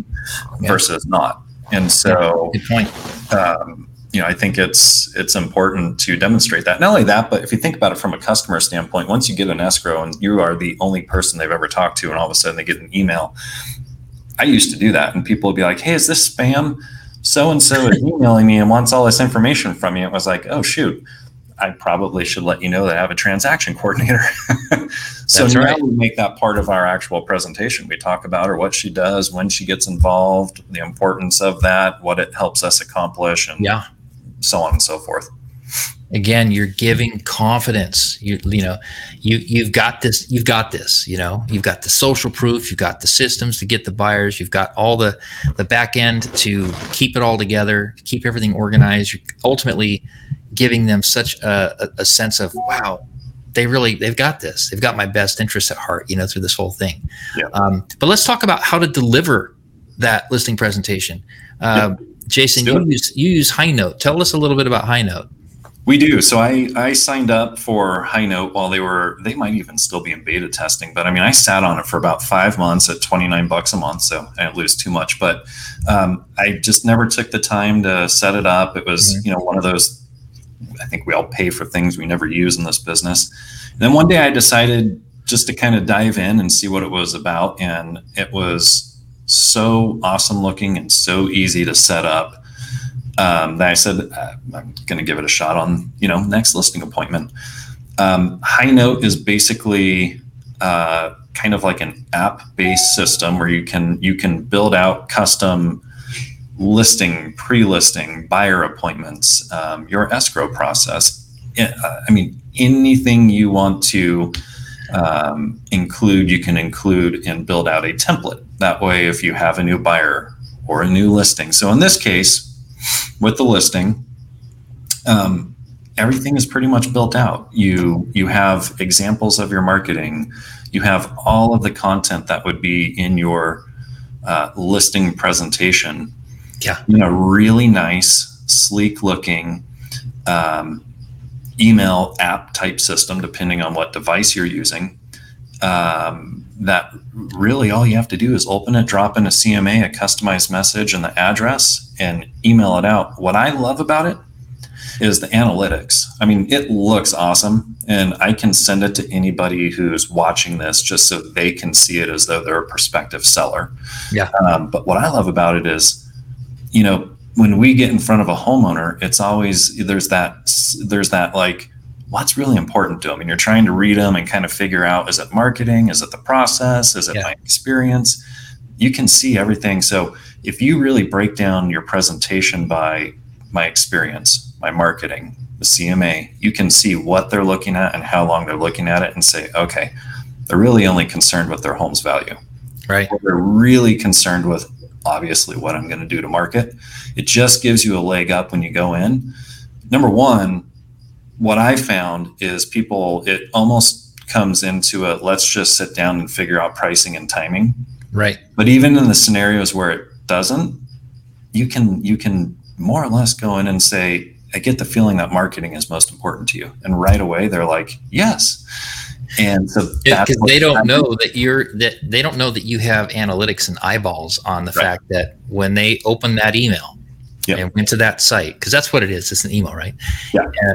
versus 0.61 1.05
not. 1.05 1.43
And 1.73 1.93
so, 1.93 2.51
good 2.53 2.63
point. 2.67 3.33
Um, 3.35 3.89
you 4.15 4.21
know, 4.21 4.27
I 4.27 4.33
think 4.33 4.57
it's 4.57 5.15
it's 5.17 5.35
important 5.35 5.99
to 6.01 6.17
demonstrate 6.17 6.65
that. 6.67 6.81
Not 6.81 6.91
only 6.91 7.05
that, 7.05 7.31
but 7.31 7.43
if 7.43 7.51
you 7.51 7.59
think 7.59 7.77
about 7.77 7.93
it 7.93 7.99
from 7.99 8.15
a 8.15 8.19
customer 8.19 8.61
standpoint, 8.61 9.09
once 9.09 9.29
you 9.29 9.35
get 9.35 9.49
an 9.49 9.61
escrow 9.61 10.03
and 10.03 10.15
you 10.23 10.41
are 10.41 10.55
the 10.55 10.77
only 10.81 11.03
person 11.03 11.39
they've 11.39 11.51
ever 11.51 11.67
talked 11.67 11.99
to, 11.99 12.11
and 12.11 12.19
all 12.19 12.25
of 12.25 12.31
a 12.31 12.35
sudden 12.35 12.57
they 12.57 12.65
get 12.65 12.79
an 12.79 12.95
email. 12.95 13.35
I 14.39 14.45
used 14.45 14.73
to 14.73 14.79
do 14.79 14.93
that, 14.93 15.15
and 15.15 15.25
people 15.25 15.49
would 15.49 15.57
be 15.57 15.63
like, 15.63 15.81
"Hey, 15.81 15.95
is 15.95 16.07
this 16.07 16.29
spam?" 16.29 16.79
So 17.23 17.51
and 17.51 17.61
so 17.61 17.89
is 17.89 18.03
emailing 18.03 18.47
me 18.47 18.59
and 18.59 18.71
wants 18.71 18.93
all 18.93 19.05
this 19.05 19.21
information 19.21 19.75
from 19.75 19.97
you. 19.97 20.07
It 20.07 20.13
was 20.13 20.27
like, 20.27 20.47
"Oh 20.47 20.63
shoot." 20.63 21.03
I 21.59 21.71
probably 21.71 22.25
should 22.25 22.43
let 22.43 22.61
you 22.63 22.69
know 22.69 22.85
that 22.87 22.97
I 22.97 23.01
have 23.01 23.13
a 23.13 23.15
transaction 23.15 23.75
coordinator. 23.75 24.21
so 25.27 25.45
That's 25.45 25.55
now 25.55 25.61
right. 25.61 25.81
we 25.81 25.91
make 25.91 26.17
that 26.17 26.37
part 26.37 26.59
of 26.59 26.69
our 26.69 26.85
actual 26.85 27.23
presentation. 27.23 27.87
We 27.87 27.97
talk 27.97 28.25
about 28.25 28.49
her, 28.49 28.57
what 28.57 28.75
she 28.75 28.91
does, 28.91 29.33
when 29.33 29.49
she 29.49 29.65
gets 29.65 29.87
involved, 29.87 30.65
the 30.73 30.81
importance 30.81 31.41
of 31.41 31.61
that, 31.63 32.03
what 32.03 32.19
it 32.19 32.35
helps 32.35 32.65
us 32.65 32.81
accomplish, 32.81 33.49
and 33.49 33.65
yeah. 33.65 33.85
So 34.45 34.61
on 34.61 34.73
and 34.73 34.83
so 34.83 34.99
forth. 34.99 35.29
Again, 36.13 36.53
you're 36.53 36.67
giving 36.67 37.19
confidence. 37.21 38.21
You 38.23 38.39
you 38.45 38.63
know, 38.63 38.77
you 39.21 39.39
you've 39.39 39.73
got 39.73 40.01
this. 40.03 40.31
You've 40.31 40.45
got 40.45 40.71
this. 40.71 41.09
You 41.09 41.17
know, 41.17 41.45
you've 41.49 41.63
got 41.63 41.83
the 41.83 41.91
social 41.91 42.31
proof. 42.31 42.71
You've 42.71 42.79
got 42.79 43.01
the 43.01 43.09
systems 43.09 43.59
to 43.59 43.67
get 43.67 43.85
the 43.85 43.91
buyers. 43.91 44.39
You've 44.39 44.51
got 44.51 44.73
all 44.77 44.97
the 44.97 45.19
the 45.57 45.65
back 45.65 45.97
end 45.97 46.33
to 46.37 46.73
keep 46.93 47.17
it 47.17 47.23
all 47.23 47.37
together, 47.37 47.97
keep 48.05 48.27
everything 48.27 48.55
organized. 48.55 49.13
You're 49.13 49.23
ultimately 49.43 50.05
giving 50.55 50.87
them 50.87 51.03
such 51.03 51.37
a, 51.43 51.91
a, 51.99 52.05
sense 52.05 52.39
of 52.39 52.55
wow 52.55 53.05
they 53.55 53.67
really 53.67 53.95
they've 53.95 54.17
got 54.17 54.41
this 54.41 54.71
they've 54.71 54.81
got 54.81 54.97
my 54.97 55.07
best 55.07 55.41
interest 55.41 55.71
at 55.71 55.77
heart 55.77 56.09
you 56.09 56.17
know 56.17 56.27
through 56.27 56.43
this 56.43 56.55
whole 56.55 56.71
thing 56.71 57.09
yeah. 57.37 57.47
um, 57.55 57.87
but 57.99 58.07
let's 58.07 58.25
talk 58.25 58.43
about 58.43 58.63
how 58.63 58.79
to 58.79 58.87
deliver 58.87 59.57
that 59.99 60.31
listing 60.31 60.57
presentation 60.57 61.23
uh, 61.61 61.95
yeah. 61.99 62.07
Jason 62.27 62.67
you 62.67 62.85
use 62.87 63.13
you 63.17 63.31
use 63.31 63.53
Highnote 63.53 63.99
tell 63.99 64.21
us 64.21 64.33
a 64.33 64.39
little 64.39 64.57
bit 64.57 64.67
about 64.67 64.85
Highnote 64.85 65.29
we 65.87 65.99
do 65.99 66.23
so 66.23 66.39
i 66.39 66.69
i 66.77 66.93
signed 66.93 67.31
up 67.31 67.59
for 67.59 68.05
Highnote 68.05 68.53
while 68.55 68.69
they 68.69 68.81
were 68.81 69.19
they 69.23 69.35
might 69.35 69.55
even 69.55 69.79
still 69.79 70.03
be 70.03 70.13
in 70.13 70.25
beta 70.25 70.49
testing 70.49 70.95
but 70.95 71.07
i 71.07 71.11
mean 71.11 71.23
i 71.23 71.31
sat 71.31 71.63
on 71.63 71.79
it 71.79 71.87
for 71.87 71.97
about 71.99 72.23
five 72.23 72.59
months 72.59 72.89
at 72.89 73.03
29 73.03 73.49
bucks 73.49 73.73
a 73.73 73.77
month 73.77 74.03
so 74.03 74.27
i 74.39 74.45
didn't 74.45 74.57
lose 74.57 74.77
too 74.77 74.91
much 74.91 75.19
but 75.21 75.47
um, 75.89 76.25
i 76.39 76.53
just 76.53 76.85
never 76.85 77.07
took 77.07 77.31
the 77.31 77.39
time 77.39 77.83
to 77.83 78.09
set 78.09 78.35
it 78.35 78.47
up 78.47 78.77
it 78.77 78.87
was 78.87 79.15
mm-hmm. 79.15 79.29
you 79.29 79.33
know 79.33 79.41
one 79.41 79.57
of 79.57 79.63
those 79.63 80.05
I 80.81 80.87
think 80.87 81.07
we 81.07 81.15
all 81.15 81.27
pay 81.27 81.51
for 81.51 81.65
things 81.65 81.99
we 81.99 82.07
never 82.07 82.27
use 82.27 82.57
in 82.57 82.65
this 82.65 82.79
business. 82.79 83.31
And 83.73 83.81
then 83.81 83.93
one 83.93 84.09
day 84.09 84.19
I 84.19 84.31
decided 84.31 85.03
just 85.25 85.47
to 85.47 85.55
kind 85.55 85.75
of 85.75 85.87
dive 85.87 86.19
in 86.19 86.39
and 86.41 86.53
see 86.53 86.69
what 86.69 86.83
it 86.83 86.91
was 86.91 87.15
about. 87.15 87.61
And 87.61 88.01
it 88.17 88.33
was 88.33 88.94
so 89.27 89.99
awesome 90.03 90.43
looking 90.43 90.77
and 90.77 90.91
so 90.91 91.29
easy 91.29 91.65
to 91.65 91.75
set 91.75 92.05
up 92.05 92.45
um, 93.19 93.59
that 93.59 93.71
I 93.71 93.75
said 93.75 94.11
uh, 94.13 94.35
I'm 94.55 94.75
going 94.87 94.99
to 94.99 95.05
give 95.05 95.19
it 95.19 95.25
a 95.25 95.29
shot 95.29 95.57
on 95.57 95.93
you 95.99 96.09
know 96.09 96.21
next 96.21 96.55
listing 96.55 96.83
appointment. 96.83 97.33
Um, 97.99 98.41
Highnote 98.41 99.05
is 99.05 99.17
basically 99.17 100.21
uh, 100.61 101.15
kind 101.35 101.55
of 101.55 101.63
like 101.63 101.81
an 101.81 102.05
app-based 102.13 102.95
system 102.95 103.39
where 103.39 103.49
you 103.49 103.65
can 103.65 104.03
you 104.03 104.15
can 104.15 104.43
build 104.43 104.75
out 104.75 105.09
custom 105.09 105.81
listing, 106.57 107.33
pre-listing, 107.35 108.27
buyer 108.29 108.63
appointments, 108.63 109.51
um, 109.53 109.89
your 109.89 110.13
escrow 110.13 110.49
process. 110.49 111.21
I 111.59 112.11
mean, 112.11 112.41
anything 112.59 113.29
you 113.29 113.51
want 113.51 113.83
to 113.85 114.33
um, 114.93 115.61
include, 115.73 116.31
you 116.31 116.41
can 116.41 116.57
include 116.57 117.27
and 117.27 117.45
build 117.45 117.69
out 117.69 117.85
a 117.85 117.93
template. 117.93 118.44
That 118.59 118.81
way, 118.81 119.07
if 119.07 119.23
you 119.23 119.35
have 119.35 119.59
a 119.59 119.63
new 119.63 119.79
buyer 119.79 120.35
or 120.67 120.83
a 120.83 120.89
new 120.89 121.11
listing. 121.11 121.53
So 121.53 121.71
in 121.71 121.81
this 121.81 121.97
case, 121.97 122.51
with 123.21 123.37
the 123.37 123.45
listing, 123.45 124.05
um, 125.07 125.55
everything 125.97 126.37
is 126.37 126.47
pretty 126.47 126.67
much 126.67 126.93
built 126.93 127.15
out. 127.15 127.49
You 127.53 128.09
you 128.15 128.27
have 128.29 128.75
examples 128.81 129.39
of 129.39 129.51
your 129.51 129.63
marketing. 129.63 130.33
You 130.73 130.83
have 130.83 131.13
all 131.25 131.55
of 131.55 131.63
the 131.63 131.71
content 131.71 132.27
that 132.27 132.45
would 132.45 132.61
be 132.61 132.99
in 132.99 133.19
your 133.19 133.65
uh, 134.27 134.51
listing 134.57 135.15
presentation. 135.15 136.13
Yeah, 136.61 136.83
in 136.89 137.03
a 137.03 137.13
really 137.13 137.69
nice, 137.69 138.43
sleek 138.47 139.03
looking 139.03 139.65
um, 140.27 140.85
email 141.61 142.17
app 142.19 142.55
type 142.55 142.81
system, 142.81 143.21
depending 143.21 143.61
on 143.63 143.75
what 143.75 143.93
device 143.93 144.35
you're 144.35 144.47
using. 144.47 144.99
Um, 145.65 146.45
that 146.61 146.93
really 147.13 147.71
all 147.71 147.87
you 147.87 147.97
have 147.97 148.09
to 148.09 148.17
do 148.17 148.35
is 148.35 148.47
open 148.47 148.75
it, 148.75 148.87
drop 148.87 149.17
in 149.17 149.27
a 149.27 149.31
CMA, 149.31 149.85
a 149.85 149.89
customized 149.89 150.51
message, 150.51 150.95
and 150.95 151.05
the 151.05 151.19
address, 151.19 151.93
and 151.99 152.27
email 152.45 152.77
it 152.79 152.85
out. 152.85 153.21
What 153.21 153.37
I 153.37 153.51
love 153.51 153.81
about 153.81 154.07
it 154.07 154.17
is 155.01 155.21
the 155.21 155.27
analytics. 155.29 156.05
I 156.21 156.27
mean, 156.27 156.53
it 156.53 156.71
looks 156.71 157.13
awesome, 157.13 157.77
and 157.89 158.15
I 158.21 158.33
can 158.33 158.53
send 158.53 158.85
it 158.85 158.95
to 158.97 159.13
anybody 159.13 159.71
who's 159.71 160.11
watching 160.11 160.59
this 160.59 160.83
just 160.83 161.09
so 161.09 161.21
they 161.21 161.53
can 161.53 161.75
see 161.75 161.99
it 161.99 162.09
as 162.09 162.27
though 162.27 162.43
they're 162.43 162.63
a 162.63 162.67
prospective 162.67 163.25
seller. 163.25 163.73
Yeah. 164.13 164.31
Um, 164.45 164.71
but 164.71 164.87
what 164.87 164.99
I 164.99 165.11
love 165.11 165.27
about 165.27 165.57
it 165.57 165.67
is, 165.67 166.09
you 166.71 166.83
know, 166.83 167.11
when 167.37 167.59
we 167.59 167.75
get 167.75 167.91
in 167.91 167.99
front 167.99 168.23
of 168.23 168.29
a 168.29 168.35
homeowner, 168.35 169.03
it's 169.03 169.19
always 169.19 169.77
there's 169.85 170.09
that 170.09 170.51
there's 170.87 171.11
that 171.11 171.35
like 171.35 171.71
what's 172.09 172.37
really 172.37 172.57
important 172.57 173.03
to 173.03 173.09
them 173.09 173.21
and 173.21 173.29
you're 173.29 173.37
trying 173.37 173.65
to 173.65 173.73
read 173.73 173.97
them 173.97 174.17
and 174.17 174.29
kind 174.29 174.45
of 174.45 174.53
figure 174.53 174.85
out 174.85 175.09
is 175.09 175.19
it 175.19 175.33
marketing? 175.33 175.89
Is 175.89 176.03
it 176.03 176.11
the 176.11 176.19
process? 176.19 176.95
Is 176.97 177.09
it 177.09 177.17
yeah. 177.17 177.23
my 177.23 177.33
experience? 177.33 178.25
You 178.77 178.91
can 178.91 179.09
see 179.09 179.39
everything. 179.39 179.83
So 179.83 180.17
if 180.43 180.61
you 180.61 180.79
really 180.79 181.05
break 181.05 181.37
down 181.37 181.71
your 181.71 181.83
presentation 181.83 182.69
by 182.69 183.15
my 183.51 183.67
experience 183.67 184.53
my 184.61 184.69
marketing 184.69 185.37
the 185.61 185.65
cma 185.65 186.29
you 186.41 186.51
can 186.51 186.69
see 186.69 186.97
what 186.97 187.31
they're 187.31 187.45
looking 187.45 187.77
at 187.77 187.95
and 187.95 188.03
how 188.03 188.27
long 188.27 188.47
they're 188.47 188.57
looking 188.57 188.89
at 188.89 189.01
it 189.01 189.15
and 189.15 189.25
say 189.25 189.49
okay 189.55 189.93
they're 190.47 190.59
really 190.59 190.87
only 190.87 191.05
concerned 191.05 191.51
with 191.51 191.63
their 191.63 191.75
home's 191.75 192.01
value. 192.01 192.37
Right. 192.89 193.09
They're 193.23 193.37
really 193.37 193.97
concerned 193.97 194.49
with 194.49 194.71
obviously 195.07 195.55
what 195.55 195.75
i'm 195.75 195.87
going 195.87 196.01
to 196.01 196.07
do 196.07 196.23
to 196.23 196.29
market. 196.29 196.75
It 197.15 197.27
just 197.27 197.63
gives 197.63 197.85
you 197.85 197.99
a 197.99 198.01
leg 198.01 198.31
up 198.31 198.53
when 198.53 198.63
you 198.63 198.71
go 198.71 198.95
in. 198.95 199.35
Number 199.91 200.09
one 200.09 200.71
what 201.39 201.59
I 201.59 201.77
found 201.77 202.31
is 202.41 202.65
people, 202.65 203.25
it 203.27 203.51
almost 203.53 204.05
comes 204.29 204.63
into 204.63 205.07
a 205.07 205.15
let's 205.23 205.47
just 205.47 205.77
sit 205.77 205.95
down 205.95 206.19
and 206.19 206.31
figure 206.31 206.61
out 206.61 206.75
pricing 206.75 207.17
and 207.17 207.29
timing. 207.29 207.75
Right. 208.13 208.39
But 208.57 208.69
even 208.69 208.97
in 208.97 209.09
the 209.09 209.15
scenarios 209.15 209.75
where 209.75 209.91
it 209.91 210.09
doesn't, 210.27 210.81
you 211.53 211.67
can 211.67 212.05
you 212.05 212.17
can 212.17 212.57
more 212.79 213.05
or 213.05 213.09
less 213.09 213.35
go 213.35 213.59
in 213.59 213.67
and 213.67 213.83
say, 213.83 214.35
I 214.55 214.59
get 214.59 214.79
the 214.79 214.85
feeling 214.85 215.17
that 215.19 215.33
marketing 215.33 215.75
is 215.75 215.91
most 215.91 216.11
important 216.11 216.49
to 216.51 216.59
you. 216.59 216.73
And 216.83 217.01
right 217.01 217.21
away 217.21 217.49
they're 217.49 217.65
like, 217.65 217.99
yes. 218.11 218.61
And 219.39 219.69
so 219.69 219.89
because 220.05 220.37
they 220.47 220.61
don't 220.61 220.87
know 220.87 221.17
that 221.21 221.33
you're 221.35 221.77
that 221.79 221.95
they 222.03 222.23
don't 222.23 222.37
know 222.37 222.51
that 222.51 222.65
you 222.65 222.79
have 222.79 223.09
analytics 223.09 223.69
and 223.69 223.77
eyeballs 223.83 224.39
on 224.45 224.65
the 224.65 224.73
right. 224.73 224.83
fact 224.83 225.05
that 225.11 225.37
when 225.49 225.75
they 225.75 226.01
open 226.05 226.37
that 226.37 226.55
email 226.55 226.97
yep. 227.49 227.59
and 227.59 227.75
went 227.75 227.89
to 227.89 227.97
that 227.97 228.21
site, 228.21 228.55
because 228.55 228.71
that's 228.71 228.93
what 228.93 229.03
it 229.03 229.11
is, 229.11 229.33
it's 229.33 229.45
an 229.45 229.51
email, 229.51 229.75
right? 229.75 229.95
Yeah. 230.33 230.43
Uh, 230.69 230.75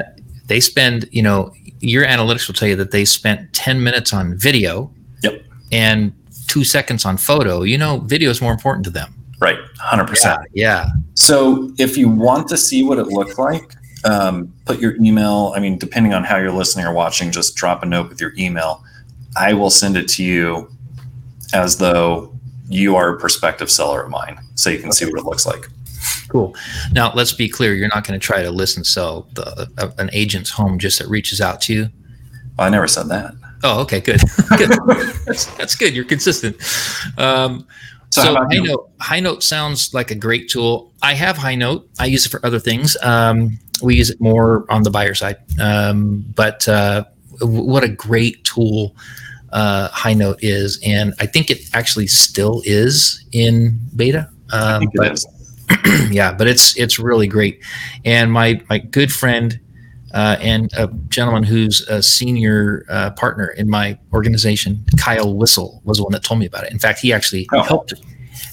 they 0.50 0.58
spend, 0.58 1.08
you 1.12 1.22
know, 1.22 1.54
your 1.78 2.04
analytics 2.04 2.48
will 2.48 2.56
tell 2.56 2.68
you 2.68 2.74
that 2.74 2.90
they 2.90 3.04
spent 3.04 3.52
10 3.52 3.80
minutes 3.80 4.12
on 4.12 4.36
video 4.36 4.92
yep. 5.22 5.44
and 5.70 6.12
two 6.48 6.64
seconds 6.64 7.04
on 7.04 7.16
photo. 7.16 7.62
You 7.62 7.78
know, 7.78 7.98
video 8.00 8.30
is 8.30 8.42
more 8.42 8.50
important 8.50 8.84
to 8.86 8.90
them. 8.90 9.14
Right. 9.38 9.58
100%. 9.78 10.24
Yeah. 10.24 10.42
yeah. 10.52 10.86
So 11.14 11.70
if 11.78 11.96
you 11.96 12.08
want 12.08 12.48
to 12.48 12.56
see 12.56 12.82
what 12.82 12.98
it 12.98 13.06
looks 13.06 13.38
like, 13.38 13.76
um, 14.04 14.52
put 14.64 14.80
your 14.80 14.96
email. 14.96 15.52
I 15.54 15.60
mean, 15.60 15.78
depending 15.78 16.14
on 16.14 16.24
how 16.24 16.36
you're 16.36 16.50
listening 16.50 16.84
or 16.84 16.92
watching, 16.92 17.30
just 17.30 17.54
drop 17.54 17.84
a 17.84 17.86
note 17.86 18.08
with 18.08 18.20
your 18.20 18.32
email. 18.36 18.82
I 19.36 19.54
will 19.54 19.70
send 19.70 19.96
it 19.96 20.08
to 20.08 20.24
you 20.24 20.68
as 21.54 21.78
though 21.78 22.34
you 22.68 22.96
are 22.96 23.14
a 23.14 23.20
prospective 23.20 23.70
seller 23.70 24.02
of 24.02 24.10
mine 24.10 24.40
so 24.56 24.68
you 24.68 24.78
can 24.78 24.88
okay. 24.88 24.96
see 24.96 25.04
what 25.06 25.20
it 25.20 25.24
looks 25.24 25.46
like. 25.46 25.68
Cool. 26.30 26.54
Now, 26.92 27.12
let's 27.12 27.32
be 27.32 27.48
clear. 27.48 27.74
You're 27.74 27.88
not 27.88 28.06
going 28.06 28.18
to 28.18 28.24
try 28.24 28.42
to 28.42 28.50
listen 28.50 28.84
sell 28.84 29.26
the, 29.32 29.68
uh, 29.78 29.90
an 29.98 30.10
agent's 30.12 30.50
home 30.50 30.78
just 30.78 30.98
that 31.00 31.08
reaches 31.08 31.40
out 31.40 31.60
to 31.62 31.74
you. 31.74 31.88
Well, 32.56 32.66
I 32.66 32.70
never 32.70 32.86
said 32.86 33.08
that. 33.08 33.34
Oh, 33.62 33.80
okay, 33.82 34.00
good. 34.00 34.20
good. 34.56 34.70
that's, 35.26 35.46
that's 35.56 35.74
good. 35.74 35.94
You're 35.94 36.04
consistent. 36.04 36.56
Um, 37.18 37.66
so, 38.10 38.22
so 38.22 38.34
Highnote, 38.36 38.90
High 39.00 39.20
Note 39.20 39.42
sounds 39.42 39.92
like 39.92 40.10
a 40.10 40.14
great 40.14 40.48
tool. 40.48 40.92
I 41.02 41.14
have 41.14 41.36
Highnote. 41.36 41.86
I 41.98 42.06
use 42.06 42.26
it 42.26 42.30
for 42.30 42.44
other 42.44 42.58
things. 42.58 42.96
Um, 43.02 43.58
we 43.82 43.96
use 43.96 44.10
it 44.10 44.20
more 44.20 44.66
on 44.70 44.82
the 44.82 44.90
buyer 44.90 45.14
side. 45.14 45.36
Um, 45.60 46.24
but 46.34 46.66
uh, 46.68 47.04
what 47.40 47.84
a 47.84 47.88
great 47.88 48.44
tool 48.44 48.94
uh, 49.52 49.88
Highnote 49.90 50.38
is, 50.40 50.80
and 50.84 51.14
I 51.18 51.26
think 51.26 51.50
it 51.50 51.62
actually 51.74 52.06
still 52.06 52.62
is 52.64 53.24
in 53.32 53.78
beta. 53.96 54.28
Um, 54.52 54.88
but, 54.94 55.22
yeah, 56.10 56.32
but 56.32 56.46
it's 56.46 56.76
it's 56.76 56.98
really 56.98 57.26
great. 57.26 57.62
And 58.04 58.32
my 58.32 58.60
my 58.68 58.78
good 58.78 59.12
friend 59.12 59.58
uh, 60.12 60.36
and 60.40 60.72
a 60.76 60.88
gentleman 61.08 61.44
who's 61.44 61.82
a 61.82 62.02
senior 62.02 62.84
uh, 62.88 63.10
partner 63.10 63.48
in 63.48 63.68
my 63.68 63.98
organization, 64.12 64.84
Kyle 64.98 65.34
Whistle, 65.34 65.80
was 65.84 65.98
the 65.98 66.04
one 66.04 66.12
that 66.12 66.24
told 66.24 66.40
me 66.40 66.46
about 66.46 66.64
it. 66.64 66.72
In 66.72 66.78
fact, 66.78 67.00
he 67.00 67.12
actually 67.12 67.48
oh. 67.52 67.62
helped. 67.62 67.94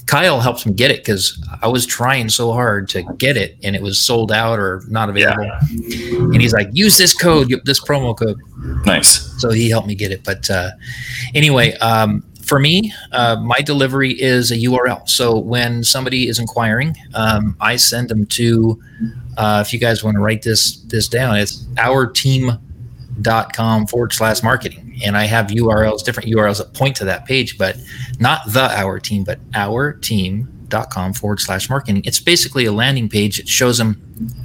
Kyle 0.05 0.39
helped 0.39 0.65
me 0.65 0.73
get 0.73 0.89
it 0.89 0.99
because 0.99 1.37
I 1.61 1.67
was 1.67 1.85
trying 1.85 2.29
so 2.29 2.53
hard 2.53 2.87
to 2.89 3.03
get 3.17 3.35
it, 3.35 3.57
and 3.63 3.75
it 3.75 3.81
was 3.81 3.99
sold 3.99 4.31
out 4.31 4.57
or 4.57 4.83
not 4.87 5.09
available. 5.09 5.43
Yeah. 5.43 5.59
And 6.17 6.41
he's 6.41 6.53
like, 6.53 6.69
"Use 6.71 6.97
this 6.97 7.13
code, 7.13 7.51
this 7.65 7.83
promo 7.83 8.17
code." 8.17 8.39
Nice. 8.85 9.33
So 9.41 9.49
he 9.49 9.69
helped 9.69 9.87
me 9.87 9.95
get 9.95 10.11
it. 10.11 10.23
But 10.23 10.49
uh, 10.49 10.71
anyway, 11.35 11.73
um, 11.77 12.23
for 12.47 12.59
me, 12.59 12.91
uh, 13.11 13.35
my 13.35 13.59
delivery 13.59 14.13
is 14.13 14.49
a 14.51 14.55
URL. 14.55 15.07
So 15.07 15.37
when 15.37 15.83
somebody 15.83 16.27
is 16.27 16.39
inquiring, 16.39 16.97
um, 17.13 17.55
I 17.59 17.75
send 17.75 18.09
them 18.09 18.25
to, 18.27 18.81
uh, 19.37 19.63
if 19.65 19.73
you 19.73 19.79
guys 19.79 20.03
want 20.03 20.15
to 20.15 20.21
write 20.21 20.43
this 20.43 20.77
this 20.83 21.07
down, 21.07 21.37
it's 21.37 21.63
auerteam.com 21.75 23.87
forward 23.87 24.13
slash 24.13 24.43
marketing. 24.43 24.99
And 25.03 25.17
I 25.17 25.25
have 25.25 25.47
URLs, 25.47 26.03
different 26.03 26.29
URLs 26.29 26.59
that 26.59 26.73
point 26.73 26.95
to 26.97 27.05
that 27.05 27.25
page, 27.25 27.57
but 27.57 27.77
not 28.19 28.41
the 28.47 28.69
Auer 28.81 28.99
Team, 28.99 29.23
but 29.23 29.39
Auer 29.53 29.93
Team.com 29.93 31.13
forward 31.13 31.39
slash 31.39 31.69
marketing. 31.69 32.01
It's 32.05 32.19
basically 32.19 32.65
a 32.65 32.71
landing 32.71 33.09
page. 33.09 33.39
It 33.39 33.47
shows 33.47 33.77
them 33.77 34.01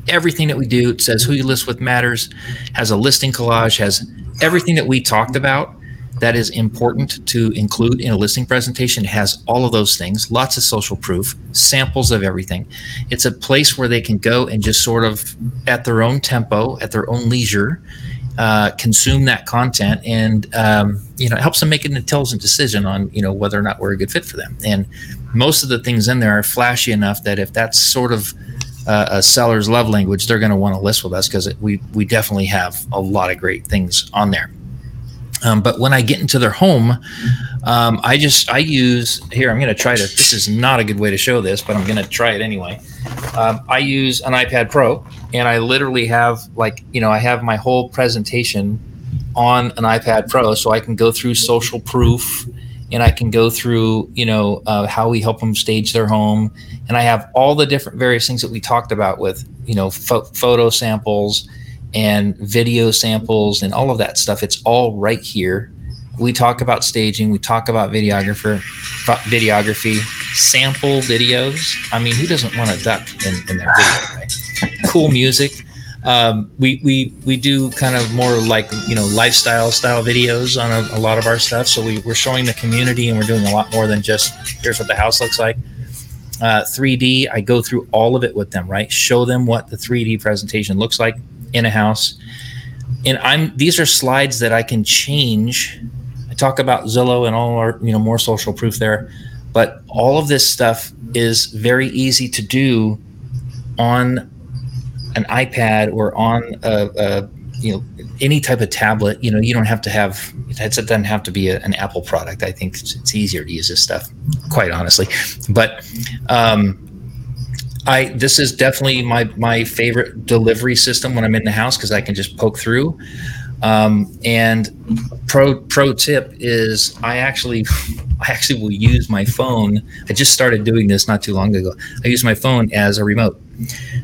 everything 0.08 0.48
that 0.48 0.58
we 0.58 0.66
do. 0.66 0.90
It 0.90 1.00
says 1.00 1.22
who 1.22 1.32
you 1.32 1.44
list 1.44 1.66
with 1.66 1.80
matters, 1.80 2.28
has 2.74 2.90
a 2.90 2.96
listing 2.96 3.32
collage, 3.32 3.78
has 3.78 4.06
everything 4.42 4.74
that 4.74 4.86
we 4.86 5.00
talked 5.00 5.36
about 5.36 5.74
that 6.22 6.36
is 6.36 6.50
important 6.50 7.26
to 7.26 7.50
include 7.50 8.00
in 8.00 8.12
a 8.12 8.16
listing 8.16 8.46
presentation. 8.46 9.04
It 9.04 9.08
has 9.08 9.42
all 9.48 9.66
of 9.66 9.72
those 9.72 9.96
things, 9.96 10.30
lots 10.30 10.56
of 10.56 10.62
social 10.62 10.96
proof, 10.96 11.34
samples 11.50 12.12
of 12.12 12.22
everything. 12.22 12.64
It's 13.10 13.24
a 13.24 13.32
place 13.32 13.76
where 13.76 13.88
they 13.88 14.00
can 14.00 14.18
go 14.18 14.46
and 14.46 14.62
just 14.62 14.84
sort 14.84 15.04
of 15.04 15.34
at 15.66 15.84
their 15.84 16.00
own 16.00 16.20
tempo, 16.20 16.78
at 16.78 16.92
their 16.92 17.10
own 17.10 17.28
leisure, 17.28 17.82
uh, 18.38 18.70
consume 18.78 19.24
that 19.24 19.46
content, 19.46 20.00
and 20.06 20.46
um, 20.54 21.02
you 21.16 21.28
know 21.28 21.34
it 21.34 21.42
helps 21.42 21.58
them 21.58 21.68
make 21.68 21.84
an 21.84 21.96
intelligent 21.96 22.40
decision 22.40 22.86
on 22.86 23.10
you 23.12 23.20
know 23.20 23.32
whether 23.32 23.58
or 23.58 23.62
not 23.62 23.80
we're 23.80 23.92
a 23.92 23.96
good 23.96 24.12
fit 24.12 24.24
for 24.24 24.36
them. 24.36 24.56
And 24.64 24.86
most 25.34 25.64
of 25.64 25.70
the 25.70 25.80
things 25.80 26.06
in 26.06 26.20
there 26.20 26.38
are 26.38 26.44
flashy 26.44 26.92
enough 26.92 27.24
that 27.24 27.40
if 27.40 27.52
that's 27.52 27.80
sort 27.80 28.12
of 28.12 28.32
uh, 28.86 29.06
a 29.10 29.22
seller's 29.24 29.68
love 29.68 29.88
language, 29.88 30.28
they're 30.28 30.38
going 30.38 30.50
to 30.50 30.56
want 30.56 30.76
to 30.76 30.80
list 30.80 31.02
with 31.02 31.14
us 31.14 31.26
because 31.26 31.52
we 31.60 31.80
we 31.94 32.04
definitely 32.04 32.46
have 32.46 32.76
a 32.92 33.00
lot 33.00 33.32
of 33.32 33.38
great 33.38 33.66
things 33.66 34.08
on 34.12 34.30
there. 34.30 34.52
Um, 35.44 35.60
but 35.60 35.78
when 35.78 35.92
I 35.92 36.02
get 36.02 36.20
into 36.20 36.38
their 36.38 36.50
home, 36.50 36.92
um, 37.64 38.00
I 38.02 38.16
just 38.16 38.50
I 38.50 38.58
use 38.58 39.20
here. 39.32 39.50
I'm 39.50 39.58
going 39.58 39.74
to 39.74 39.80
try 39.80 39.94
to. 39.94 40.02
This 40.02 40.32
is 40.32 40.48
not 40.48 40.80
a 40.80 40.84
good 40.84 40.98
way 40.98 41.10
to 41.10 41.16
show 41.16 41.40
this, 41.40 41.62
but 41.62 41.76
I'm 41.76 41.86
going 41.86 42.02
to 42.02 42.08
try 42.08 42.32
it 42.32 42.40
anyway. 42.40 42.80
Um, 43.36 43.60
I 43.68 43.78
use 43.78 44.20
an 44.20 44.32
iPad 44.32 44.70
Pro, 44.70 45.04
and 45.32 45.48
I 45.48 45.58
literally 45.58 46.06
have 46.06 46.40
like 46.56 46.84
you 46.92 47.00
know 47.00 47.10
I 47.10 47.18
have 47.18 47.42
my 47.42 47.56
whole 47.56 47.88
presentation 47.88 48.80
on 49.34 49.66
an 49.72 49.84
iPad 49.84 50.28
Pro, 50.28 50.54
so 50.54 50.70
I 50.70 50.80
can 50.80 50.96
go 50.96 51.10
through 51.12 51.34
social 51.34 51.80
proof 51.80 52.46
and 52.92 53.02
I 53.02 53.10
can 53.10 53.30
go 53.30 53.48
through, 53.48 54.10
you 54.12 54.26
know, 54.26 54.62
uh, 54.66 54.86
how 54.86 55.08
we 55.08 55.20
help 55.22 55.40
them 55.40 55.54
stage 55.54 55.94
their 55.94 56.06
home, 56.06 56.52
and 56.88 56.96
I 56.96 57.00
have 57.00 57.30
all 57.34 57.54
the 57.54 57.64
different 57.64 57.98
various 57.98 58.26
things 58.26 58.42
that 58.42 58.50
we 58.50 58.60
talked 58.60 58.92
about 58.92 59.18
with, 59.18 59.48
you 59.64 59.74
know, 59.74 59.90
fo- 59.90 60.24
photo 60.24 60.68
samples 60.68 61.48
and 61.94 62.36
video 62.36 62.90
samples 62.90 63.62
and 63.62 63.72
all 63.72 63.90
of 63.90 63.98
that 63.98 64.18
stuff. 64.18 64.42
It's 64.42 64.62
all 64.64 64.96
right 64.96 65.20
here. 65.20 65.72
We 66.18 66.32
talk 66.32 66.60
about 66.60 66.84
staging. 66.84 67.30
We 67.30 67.38
talk 67.38 67.68
about 67.68 67.90
videographer, 67.90 68.60
videography, 69.24 69.96
sample 70.34 71.00
videos. 71.00 71.74
I 71.92 71.98
mean, 71.98 72.14
who 72.14 72.26
doesn't 72.26 72.56
want 72.56 72.70
a 72.70 72.82
duck 72.82 73.02
in, 73.26 73.34
in 73.48 73.56
their 73.56 73.72
video? 73.76 74.16
Right? 74.16 74.32
Cool 74.86 75.08
music 75.08 75.64
um, 76.04 76.50
we 76.58 76.80
we 76.82 77.14
we 77.24 77.36
do 77.36 77.70
kind 77.70 77.94
of 77.94 78.12
more 78.12 78.36
like 78.36 78.70
you 78.88 78.94
know 78.94 79.06
lifestyle 79.06 79.70
style 79.70 80.02
videos 80.02 80.62
on 80.62 80.70
a, 80.70 80.98
a, 80.98 81.00
lot 81.00 81.16
of 81.16 81.26
our 81.26 81.38
stuff. 81.38 81.68
So 81.68 81.84
we, 81.84 82.00
we're 82.00 82.14
showing 82.14 82.44
the 82.44 82.54
community, 82.54 83.08
and 83.08 83.18
we're 83.18 83.26
doing 83.26 83.46
a 83.46 83.52
lot 83.52 83.72
more 83.72 83.86
than 83.86 84.02
just 84.02 84.34
here's 84.62 84.78
what 84.78 84.88
the 84.88 84.96
house 84.96 85.20
looks 85.20 85.38
like. 85.38 85.56
Uh, 86.40 86.64
3D, 86.64 87.28
I 87.32 87.40
go 87.40 87.62
through 87.62 87.86
all 87.92 88.16
of 88.16 88.24
it 88.24 88.34
with 88.34 88.50
them, 88.50 88.66
right? 88.66 88.90
Show 88.90 89.24
them 89.24 89.46
what 89.46 89.68
the 89.68 89.76
3D 89.76 90.20
presentation 90.20 90.76
looks 90.76 90.98
like 90.98 91.14
in 91.52 91.64
a 91.64 91.70
house. 91.70 92.18
And 93.04 93.18
I'm 93.18 93.56
these 93.56 93.80
are 93.80 93.86
slides 93.86 94.38
that 94.38 94.52
I 94.52 94.62
can 94.62 94.84
change. 94.84 95.80
I 96.30 96.34
talk 96.34 96.58
about 96.58 96.84
Zillow 96.84 97.26
and 97.26 97.34
all 97.34 97.56
our 97.58 97.78
you 97.82 97.92
know 97.92 97.98
more 97.98 98.18
social 98.18 98.52
proof 98.52 98.76
there, 98.76 99.10
but 99.52 99.82
all 99.88 100.18
of 100.18 100.28
this 100.28 100.48
stuff 100.48 100.92
is 101.14 101.46
very 101.46 101.88
easy 101.88 102.28
to 102.28 102.42
do 102.42 102.98
on 103.78 104.30
an 105.14 105.24
iPad 105.24 105.92
or 105.92 106.14
on 106.14 106.54
a, 106.62 106.88
a, 106.96 107.28
you 107.58 107.72
know 107.72 107.84
any 108.20 108.40
type 108.40 108.60
of 108.60 108.70
tablet, 108.70 109.22
you 109.22 109.30
know, 109.30 109.40
you 109.40 109.52
don't 109.52 109.66
have 109.66 109.80
to 109.82 109.90
have 109.90 110.32
it 110.48 110.74
doesn't 110.74 111.04
have 111.04 111.22
to 111.24 111.30
be 111.30 111.48
a, 111.48 111.60
an 111.60 111.74
Apple 111.74 112.02
product. 112.02 112.42
I 112.42 112.52
think 112.52 112.76
it's, 112.76 112.94
it's, 112.94 113.14
easier 113.14 113.44
to 113.44 113.52
use 113.52 113.68
this 113.68 113.82
stuff, 113.82 114.08
quite 114.50 114.70
honestly. 114.70 115.06
But 115.48 115.84
um, 116.28 116.91
I 117.86 118.06
this 118.10 118.38
is 118.38 118.52
definitely 118.52 119.02
my 119.02 119.24
my 119.36 119.64
favorite 119.64 120.26
delivery 120.26 120.76
system 120.76 121.14
when 121.14 121.24
I'm 121.24 121.34
in 121.34 121.44
the 121.44 121.52
house 121.52 121.76
because 121.76 121.92
I 121.92 122.00
can 122.00 122.14
just 122.14 122.36
poke 122.36 122.58
through. 122.58 122.98
Um, 123.62 124.18
and 124.24 124.68
pro 125.28 125.60
pro 125.60 125.92
tip 125.92 126.32
is 126.38 126.98
I 127.02 127.18
actually 127.18 127.64
I 128.20 128.30
actually 128.30 128.60
will 128.60 128.72
use 128.72 129.08
my 129.08 129.24
phone. 129.24 129.82
I 130.08 130.12
just 130.12 130.32
started 130.32 130.64
doing 130.64 130.86
this 130.86 131.08
not 131.08 131.22
too 131.22 131.34
long 131.34 131.54
ago. 131.56 131.72
I 132.04 132.08
use 132.08 132.22
my 132.22 132.34
phone 132.34 132.72
as 132.72 132.98
a 132.98 133.04
remote. 133.04 133.40